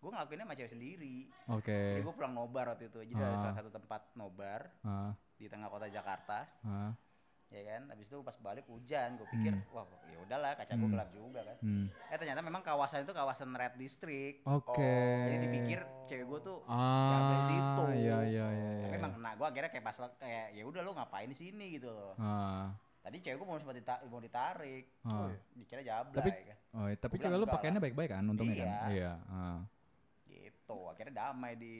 gue 0.00 0.10
ngelakuinnya 0.10 0.44
sama 0.44 0.54
cewek 0.54 0.72
sendiri. 0.72 1.16
Oke. 1.50 1.80
Jadi 1.92 2.02
gue 2.02 2.14
pulang 2.14 2.32
nobar 2.32 2.64
waktu 2.68 2.88
itu. 2.88 2.98
Jadi 3.02 3.12
ada 3.14 3.30
Ah. 3.30 3.40
salah 3.42 3.54
satu 3.54 3.70
tempat 3.70 4.02
nobar 4.14 4.60
Ah, 4.80 5.12
di 5.34 5.46
tengah 5.46 5.68
kota 5.68 5.86
Jakarta. 5.86 6.48
ah, 6.62 6.92
ya 7.48 7.62
kan 7.66 7.82
habis 7.88 8.06
itu 8.06 8.14
pas 8.20 8.36
balik 8.38 8.62
hujan 8.64 9.18
gue 9.18 9.26
pikir 9.28 9.50
Hmm. 9.50 9.74
wah 9.74 9.82
ya 10.06 10.22
udahlah 10.22 10.54
kaca 10.54 10.70
gue 10.70 10.80
Hmm. 10.80 10.94
gelap 10.94 11.10
juga 11.10 11.42
kan 11.42 11.56
hmm. 11.58 11.86
eh 12.06 12.14
ternyata 12.14 12.40
memang 12.40 12.62
kawasan 12.62 13.02
itu 13.02 13.10
kawasan 13.10 13.50
red 13.52 13.74
district 13.74 14.46
Oke. 14.46 14.78
jadi 15.26 15.36
dipikir 15.40 15.82
cewek 16.06 16.26
gue 16.28 16.40
tuh 16.44 16.58
Ah, 16.64 17.42
situ 17.42 17.82
iya 17.98 18.22
iya 18.22 18.46
iya. 18.46 18.70
tapi 18.80 18.94
iya. 18.94 19.00
emang 19.02 19.12
kena 19.12 19.30
gue 19.34 19.46
akhirnya 19.48 19.66
kayak 19.68 19.82
pas 19.82 19.98
kayak 20.14 20.46
ya 20.52 20.62
udah 20.62 20.80
lo 20.80 20.94
ngapain 20.94 21.26
di 21.26 21.34
sini 21.34 21.74
gitu 21.74 21.90
loh 21.90 22.14
Ah, 22.14 22.70
tadi 23.02 23.18
cewek 23.18 23.34
gue 23.34 23.48
mau 23.50 23.58
sempat 23.58 23.74
dita- 23.74 24.02
mau 24.06 24.22
ditarik 24.22 24.84
ah. 25.02 25.26
dikira 25.50 25.82
jablay 25.82 26.22
Tapi- 26.22 26.30
kan 26.46 26.58
Oh, 26.70 26.86
iya, 26.86 26.94
tapi 26.94 27.14
cewek 27.18 27.34
lu 27.34 27.42
enggak 27.42 27.54
pakaiannya 27.58 27.82
baik-baik 27.82 28.10
kan 28.12 28.22
untungnya 28.24 28.54
kan? 28.54 28.62
Iya. 28.62 28.78
Iya. 28.94 29.12
Gitu 30.70 30.86
akhirnya 30.88 31.14
damai 31.20 31.52
di 31.54 31.74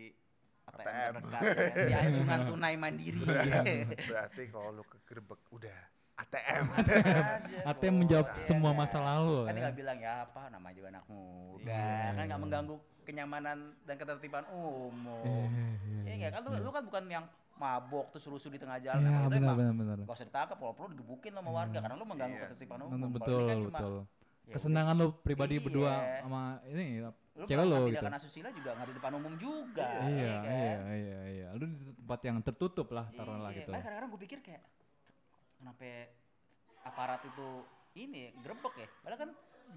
ATM, 0.63 0.83
ATM. 0.83 1.13
terdekat 1.17 1.43
ya 1.43 1.83
di 1.83 1.95
anjungan 1.97 2.41
tunai 2.45 2.75
mandiri 2.77 3.23
Berarti 4.11 4.43
kalau 4.49 4.71
lu 4.73 4.83
kegerebek 4.85 5.41
udah 5.51 5.79
ATM. 6.17 6.65
Aja, 6.69 6.95
ATM 7.67 7.95
menjawab 7.97 8.27
bos. 8.29 8.45
semua 8.45 8.71
Iya. 8.71 8.79
masa 8.79 8.99
lalu. 9.01 9.37
kan 9.41 9.47
ya. 9.47 9.57
tinggal 9.57 9.75
bilang 9.75 9.99
ya 9.99 10.15
apa 10.23 10.43
namanya 10.49 10.75
juga 10.77 10.89
anak 10.91 11.05
muda 11.07 11.73
Iya. 11.73 12.13
kan 12.13 12.25
nggak 12.25 12.41
mengganggu 12.41 12.75
kenyamanan 13.03 13.59
dan 13.83 13.95
ketertiban 13.97 14.45
umum 14.51 14.93
Iya, 15.25 15.47
iya, 15.49 16.03
Iya 16.05 16.15
nggak 16.21 16.31
kan 16.31 16.41
lu, 16.41 16.51
iya. 16.51 16.61
lu 16.61 16.71
kan 16.71 16.83
bukan 16.85 17.05
yang 17.09 17.25
mabok 17.57 18.07
terus 18.11 18.25
rusuh 18.27 18.49
di 18.49 18.57
tengah 18.57 18.79
jalan 18.79 19.01
Iya, 19.01 19.11
benar 19.27 19.37
emang 19.43 19.57
benar 19.57 19.75
benar. 19.75 19.97
gak 20.03 20.13
usah 20.15 20.27
ditangkap 20.27 20.57
kalau 20.57 20.73
perlu 20.73 20.89
digebukin 20.93 21.33
sama 21.33 21.51
warga 21.51 21.79
karena 21.79 21.95
lu 21.95 22.05
mengganggu 22.05 22.37
Iya 22.37 22.45
ketertiban 22.47 22.79
umum 22.83 23.11
Betul 23.11 23.41
kan 23.43 23.57
cuma, 23.59 23.73
betul. 23.75 23.95
ya 24.43 24.53
Kesenangan 24.53 24.95
lu 24.95 25.07
pribadi 25.17 25.55
Iya. 25.57 25.63
berdua 25.63 25.93
sama 26.21 26.41
ini 26.67 27.01
lu 27.41 27.45
cewek 27.49 27.65
lu 27.65 27.73
gitu. 27.73 27.87
tindakan 27.97 28.15
asusila 28.15 28.49
juga 28.53 28.71
nggak 28.77 28.87
di 28.87 28.95
depan 29.01 29.13
umum 29.17 29.35
juga 29.35 29.89
Iya, 30.05 30.35
kan? 30.37 30.53
iya, 30.53 30.77
iya, 30.93 31.21
iya. 31.27 31.49
Lu 31.57 31.65
di 31.65 31.77
tempat 31.97 32.21
yang 32.23 32.37
tertutup 32.41 32.89
lah 32.93 33.07
taruhlah 33.11 33.49
Iya, 33.49 33.59
gitu. 33.65 33.71
makanya 33.73 33.85
kadang-kadang 33.89 34.11
gue 34.13 34.21
pikir 34.21 34.39
kayak 34.41 34.63
kenapa 35.57 35.85
aparat 36.83 37.21
itu 37.25 37.49
ini 37.97 38.33
grebek 38.39 38.75
ya 38.77 38.89
padahal 39.01 39.19
kan 39.19 39.31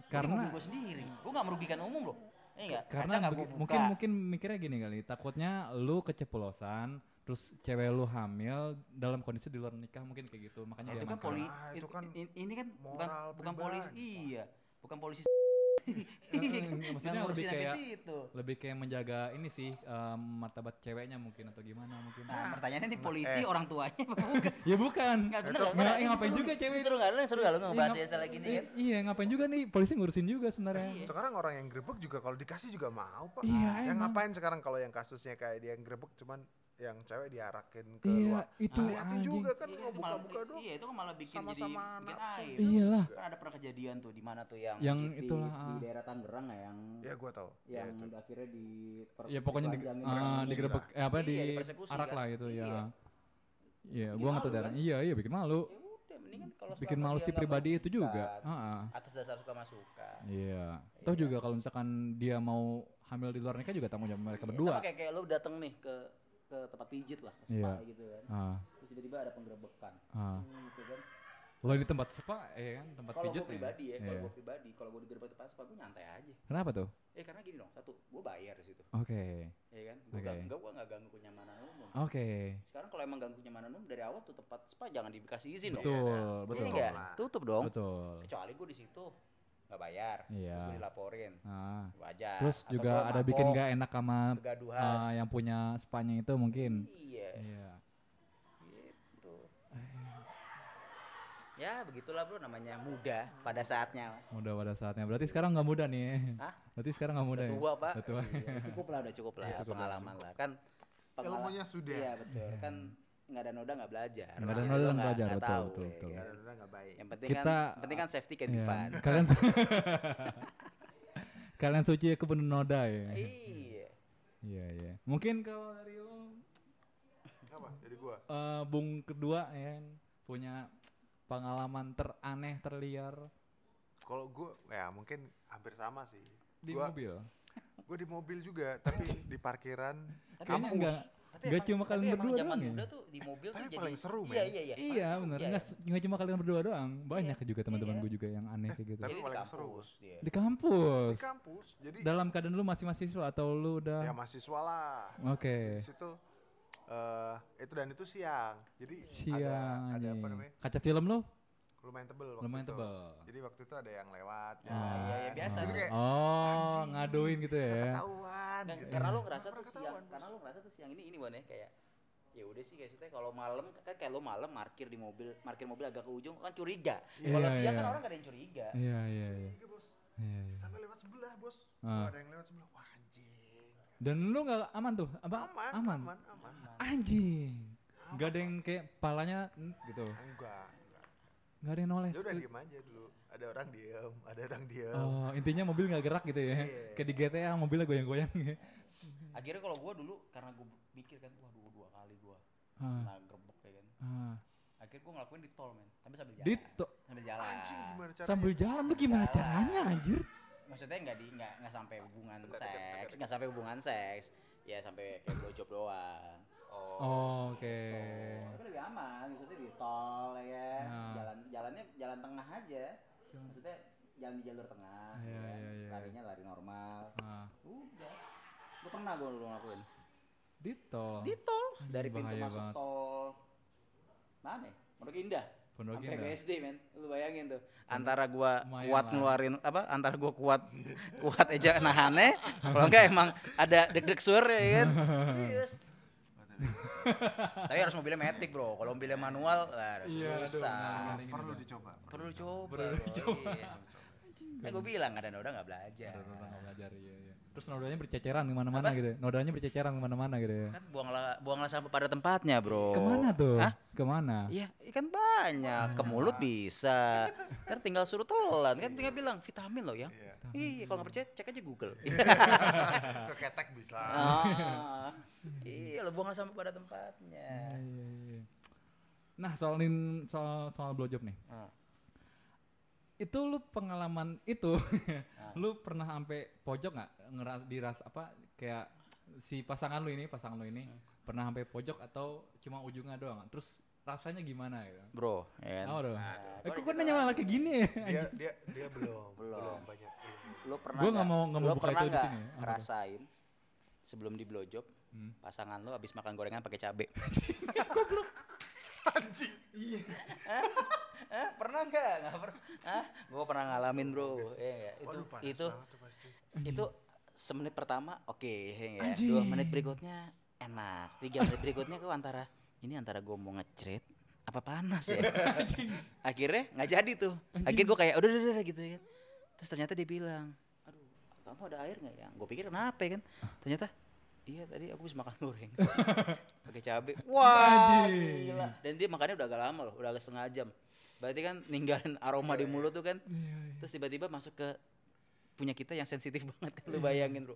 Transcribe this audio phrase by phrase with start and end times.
[0.09, 2.17] Karena- gue sendiri gue nggak merugikan umum loh
[2.53, 3.57] Iya Karena buka.
[3.57, 9.57] mungkin mungkin mikirnya gini kali, takutnya lu keceplosan terus cewek lu hamil dalam kondisi di
[9.57, 10.61] luar nikah mungkin kayak gitu.
[10.69, 13.89] Makanya itu dia kan poli Ah, itu kan ini kan bukan moral bukan polisi
[14.29, 14.45] iya
[14.85, 15.25] bukan polisi
[16.93, 21.17] maksudnya yang lebih ngurusin sampai kayak situ lebih kayak menjaga ini sih em, martabat ceweknya
[21.17, 22.23] mungkin atau gimana mungkin.
[22.25, 23.45] nah pertanyaannya nih polisi eh.
[23.45, 25.17] orang tuanya bukan ya bukan.
[25.29, 25.75] nggak bener Itu- nggak?
[25.75, 28.07] nggak, Ini ngapain seru- juga cewek seru nggak lu seru nggak lu ngebahas Iya, ya
[28.07, 30.89] salah gini kan Iya, ngapain juga nih polisi ngurusin juga sebenarnya.
[30.93, 31.05] Iya.
[31.05, 33.43] Sekarang orang yang grebek juga kalau dikasih juga mau, Pak.
[33.45, 36.41] Iya, yang ngapain sekarang kalau yang kasusnya kayak dia yang grebek cuman
[36.75, 38.45] yang cewek diarakin ke Iya, luar.
[38.57, 39.25] itu Hati-hati anjing.
[39.29, 40.59] juga kan Iya, nggak itu buka-buka doang.
[40.59, 42.41] iya itu kan malah bikin jadi Sama-sama bikin nafsu.
[42.41, 43.03] aib Iyalah.
[43.05, 45.77] kan ada pernah kejadian tuh di mana tuh yang Yang di, itulah, di, ah.
[45.79, 47.49] daerah Tangerang ya yang Ya gua tahu.
[47.63, 48.15] Ya, yang itu.
[48.15, 48.67] akhirnya di
[49.07, 49.95] per- Ya pokoknya di, lah.
[50.89, 51.35] eh, apa Iya, di
[51.87, 52.15] arak kan.
[52.15, 52.65] lah gitu Iya.
[52.65, 52.83] ya.
[53.83, 54.71] Iya, Bikin gua nggak tahu daerah.
[54.71, 54.79] kan?
[54.79, 55.61] Iya, iya bikin malu.
[55.63, 55.77] ya
[56.09, 58.41] udah mendingan kalau Bikin malu si pribadi itu juga.
[58.89, 60.81] atas dasar suka masuka Iya.
[61.01, 64.49] Toh juga kalau misalkan dia mau hamil di luar nikah juga tanggung jawab mereka Iya,
[64.49, 64.69] berdua.
[64.71, 65.95] sama kayak kayak lu dateng nih ke
[66.53, 67.87] ke tempat pijit lah ke spa Iya.
[67.89, 70.37] gitu kan Ah, terus tiba-tiba ada penggerebekan ah.
[70.37, 71.01] Hmm, gitu kan
[71.63, 72.91] Lo di tempat spa, ya kan?
[72.93, 74.21] Tempat kalau pijit gue pribadi ya kalau Iya.
[74.21, 76.87] gue pribadi kalau gue digerebek tempat spa gue nyantai aja Kenapa tuh?
[77.13, 79.47] eh karena gini dong satu gue bayar di situ Oke.
[79.69, 80.29] ya kan gue Oke.
[80.43, 82.27] enggak gue nggak ganggu kenyamanan umum Oke.
[82.65, 85.85] sekarang kalau emang ganggu kenyamanan umum dari awal tuh tempat spa jangan dikasih izin dong
[86.43, 86.91] Betul, Iya betul.
[86.91, 87.13] lah.
[87.15, 88.13] tutup dong Betul.
[88.19, 89.05] kecuali gue di situ
[89.73, 90.53] nggak bayar Iya.
[90.53, 91.89] terus gue dilaporin Ah.
[91.97, 94.19] wajar Terus Atau juga ada bikin mabok, gak enak sama
[94.71, 96.85] ah, yang punya spanya itu mungkin.
[96.93, 97.67] iya Iya.
[98.61, 99.33] gitu
[101.55, 105.05] ya begitulah bro namanya muda pada saatnya Mudah pada saatnya.
[105.05, 106.33] Berarti sekarang nggak muda nih.
[106.37, 106.53] Hah?
[106.73, 107.53] Berarti sekarang nggak muda udah ya?
[107.53, 108.21] tua pak Udah tua.
[108.25, 110.49] Iya, cukup lah udah cukup lah Iya, cukup lah, pengalaman lah kan
[111.13, 111.93] pengala- Ilmunya sudah.
[111.95, 112.75] iya betul kan
[113.33, 114.33] nggak ada noda nggak belajar.
[114.35, 116.09] Nggak ada noda nggak belajar, nggak betul, tahu, betul, ya betul.
[116.09, 116.17] kan?
[116.23, 116.93] Karena udah nggak baik.
[116.93, 118.89] Yang penting Kita- kan, penting kan safety can be Iya, fun.
[119.05, 119.25] Kalian
[121.55, 123.09] Kalian suci ke penuh noda ya.
[123.13, 123.87] Iya.
[124.43, 124.93] Iya, iya.
[125.03, 126.35] Mungkin kalau dari lo
[127.47, 127.69] Apa?
[127.79, 128.17] Dari gua.
[128.19, 129.77] eh, Bung kedua ya
[130.23, 130.67] punya
[131.25, 133.13] pengalaman teraneh terliar
[133.99, 136.19] Kalau gua ya mungkin hampir sama sih.
[136.59, 137.13] di gua, mobil.
[137.83, 139.95] Gua di mobil juga, tapi di parkiran
[140.41, 140.71] kampus.
[140.73, 140.99] enggak
[141.33, 142.71] Tapi Nggak emang- cuma kalian tapi emang berdua zaman doang ya?
[142.71, 144.37] muda tuh di mobil Tapi tuh jadi paling seru, Iya men.
[144.45, 144.75] iya iya.
[144.75, 145.87] Iya seru, bener, iya, nggak iya.
[145.89, 148.01] nggak cuma kalian berdua doang, banyak juga teman-teman Iya.
[148.01, 149.01] gue juga yang aneh kayak gitu.
[149.01, 149.65] Tapi di paling seru.
[149.67, 150.17] kampus dia.
[150.19, 151.09] Di kampus.
[151.09, 151.67] Di kampus.
[151.79, 153.99] Jadi Dalam keadaan lu masih mahasiswa atau lu udah?
[153.99, 154.99] ya mahasiswa lah.
[155.27, 155.57] Oke.
[155.77, 156.09] Di situ
[156.85, 158.55] eh itu dan itu siang.
[158.75, 159.39] Jadi Siang.
[159.89, 160.51] ada ada apa namanya?
[160.59, 161.17] Kaca film lu
[161.83, 162.71] Lumayan tebel waktu lumayan itu.
[162.71, 162.95] tebel.
[163.27, 164.55] Jadi waktu itu ada yang lewat.
[164.63, 165.73] Ah, iya, iya, biasa tuh.
[165.75, 167.75] kayak Oh, ngaduin gitu ya.
[167.91, 168.91] ketahuan Dan gitu.
[168.95, 170.33] karena lu ngerasa Pernah tuh siang, ketahuan, karena Bos.
[170.33, 171.69] lu ngerasa tuh siang ini ini Wan ya kayak
[172.33, 175.85] ya udah sih guys, kalau malam kan kayak lu malam parkir di mobil, parkir mobil
[175.85, 176.97] agak ke ujung kan curiga.
[177.21, 177.89] Iya, Kalau siang kan iya.
[177.93, 178.67] orang gak ada yang curiga.
[178.73, 179.51] Iya, iya, iya.
[179.53, 179.85] Curiga, Bos.
[180.17, 180.57] Iya, iya.
[180.57, 181.55] Sampai lewat sebelah, Bos.
[181.83, 181.85] Ah.
[181.85, 183.29] Kalau ada yang lewat sebelah, wah anjing.
[184.01, 185.09] Dan lu nggak aman tuh?
[185.21, 185.37] Apa?
[185.45, 185.99] Aman, aman.
[186.01, 186.53] aman, aman.
[186.79, 187.53] Anjing.
[188.13, 189.39] Gak ada yang kayak palanya
[189.85, 190.05] gitu.
[190.07, 190.65] Enggak.
[191.63, 192.11] Gak ada yang noles.
[192.11, 193.05] Ya udah diem aja dulu.
[193.33, 194.93] Ada orang diem, ada orang diem.
[194.93, 196.55] Oh, intinya mobil nggak gerak gitu ya.
[196.59, 196.83] Iya.
[196.93, 198.55] Kayak di GTA mobilnya goyang-goyang ya.
[199.33, 202.37] Akhirnya kalau gua dulu karena gua mikir kan, wah dua, dua kali gua
[202.77, 203.85] Ah, nah gerbek ya kan.
[203.99, 204.35] ah.
[204.77, 206.45] Akhirnya gua ngelakuin di tol men, tapi sambil jalan.
[206.45, 207.45] Di to- sambil jalan.
[207.47, 208.27] Anjing gimana caranya?
[208.29, 209.33] sambil jalan lu gimana Jalan.
[209.33, 210.19] caranya anjir?
[210.63, 214.25] Maksudnya nggak di nggak nggak sampai hubungan tegak, seks, nggak sampai hubungan seks.
[214.63, 216.37] Ya sampai kayak blowjob doang.
[216.69, 216.97] Oh.
[216.97, 217.61] Oh, oke.
[217.61, 217.82] Tapi
[224.23, 225.11] jalan di jalur tengah.
[225.19, 225.87] Iya, ya iya, iya.
[225.91, 226.99] Larinya lari normal.
[227.19, 228.13] Ah, Udah.
[228.79, 229.81] Gue pernah gue dulu ngelakuin.
[230.57, 231.19] di tol.
[231.21, 231.67] Di tol.
[231.85, 232.73] Dari pintu bahaya masuk banget.
[232.73, 233.27] tol.
[234.41, 234.73] Mana ya?
[234.95, 235.45] Pondok Indah.
[235.73, 236.23] Pondok Sampai Indah.
[236.25, 236.75] BSD men.
[236.93, 237.61] Lu bayangin tuh.
[237.85, 239.11] Antara gua Lumayan kuat lah.
[239.11, 239.81] ngeluarin apa?
[239.85, 240.61] Antara gua kuat
[241.23, 242.39] kuat aja nahannya.
[242.61, 244.87] Kalau enggak emang ada deg-deg sur ya kan.
[245.35, 245.71] Serius.
[247.67, 248.79] Tapi harus mobilnya metik bro.
[248.79, 251.19] Kalau mobilnya manual, lah Iya, aduh, susah.
[251.19, 251.91] nggak- Perlu dicoba.
[252.07, 252.63] Perlu coba.
[252.71, 253.51] Perlu bro, dicoba.
[253.51, 253.71] Iya.
[254.61, 256.13] Kan gue bilang ada noda nggak belajar.
[256.13, 257.33] Ada orang nggak belajar iya iya.
[257.53, 259.07] Terus nodanya berceceran ke mana-mana gitu.
[259.13, 259.15] ya?
[259.21, 260.69] Nodanya berceceran ke mana-mana gitu ya.
[260.73, 262.97] Kan buanglah buanglah sampah pada tempatnya bro.
[262.97, 263.61] Ke mana tuh?
[263.61, 263.73] Hah?
[263.93, 264.37] Ke mana?
[264.49, 265.87] Iya, kan banyak.
[265.93, 267.29] Ke mulut bisa.
[267.69, 268.81] Kan tinggal suruh telan.
[268.81, 270.09] Kan tinggal bilang vitamin loh ya.
[270.09, 270.33] Iya.
[270.53, 271.93] Iya, kalau nggak percaya cek aja Google.
[273.29, 274.01] Ke ketek bisa.
[274.01, 275.13] ah,
[275.61, 277.77] iya, lo buang sampah pada tempatnya.
[277.77, 278.41] Iya, iya, iya.
[279.37, 281.37] Nah soalin soal soal blowjob nih.
[281.49, 281.69] Ah.
[283.15, 284.73] Itu lu pengalaman itu,
[285.35, 285.53] Ah.
[285.61, 288.23] lu pernah sampai pojok nggak ngeras diras apa
[288.53, 288.89] kayak
[289.39, 290.89] si pasangan lu ini pasangan lu ini
[291.21, 293.45] pernah sampai pojok atau cuma ujungnya doang?
[293.47, 293.69] Terus
[294.03, 294.99] rasanya gimana gitu?
[295.13, 295.85] Bro, ya kan?
[295.87, 296.15] Oh, dong.
[296.15, 297.87] Nah, Eh, gua kok nanya malah kayak gini ya?
[298.03, 299.57] Dia dia dia belum Belum.
[299.57, 300.11] belum banyak.
[300.67, 302.35] Lo pernah Gua nggak mau nggak mau buka pernah itu di sini.
[302.35, 302.53] ya.
[302.59, 303.21] Ngerasain
[304.03, 305.29] sebelum di blowjob Hmm.
[305.39, 307.05] pasangan lo habis makan gorengan pakai cabe.
[309.11, 309.53] Anjing.
[310.47, 311.49] Hah?
[311.57, 312.13] Pernah nggak?
[312.23, 312.59] Nggak pernah.
[312.85, 313.05] Hah?
[313.27, 314.29] Gue pernah ngalamin bro.
[314.55, 314.95] Iya nggak?
[314.95, 316.27] Itu Waduh panas itu tuh pasti.
[316.63, 316.83] itu
[317.33, 319.01] semenit pertama oke ya.
[319.01, 319.29] Anjing.
[319.33, 320.17] Dua menit berikutnya
[320.61, 321.07] enak.
[321.19, 322.43] Tiga menit berikutnya kok antara
[322.85, 324.03] ini antara gue mau ngecret
[324.43, 325.23] apa panas ya.
[326.29, 327.33] Akhirnya nggak jadi tuh.
[327.63, 328.99] Akhirnya gue kayak udah udah udah gitu ya.
[329.57, 330.51] Terus ternyata dia bilang,
[330.83, 331.07] aduh
[331.47, 332.27] kamu ada air nggak ya?
[332.35, 333.21] Gue pikir kenapa ya kan?
[333.63, 333.87] Ternyata
[334.43, 335.71] Iya tadi aku bisa makan goreng
[336.67, 337.15] pakai cabe.
[337.25, 338.67] Wah gila.
[338.83, 340.67] Dan dia makannya udah agak lama loh, udah agak setengah jam.
[341.17, 343.17] Berarti kan ninggalin aroma di mulut tuh kan.
[343.23, 343.73] Iya, iya.
[343.79, 344.67] Terus tiba-tiba masuk ke
[345.55, 347.55] punya kita yang sensitif banget kan lu bayangin bro.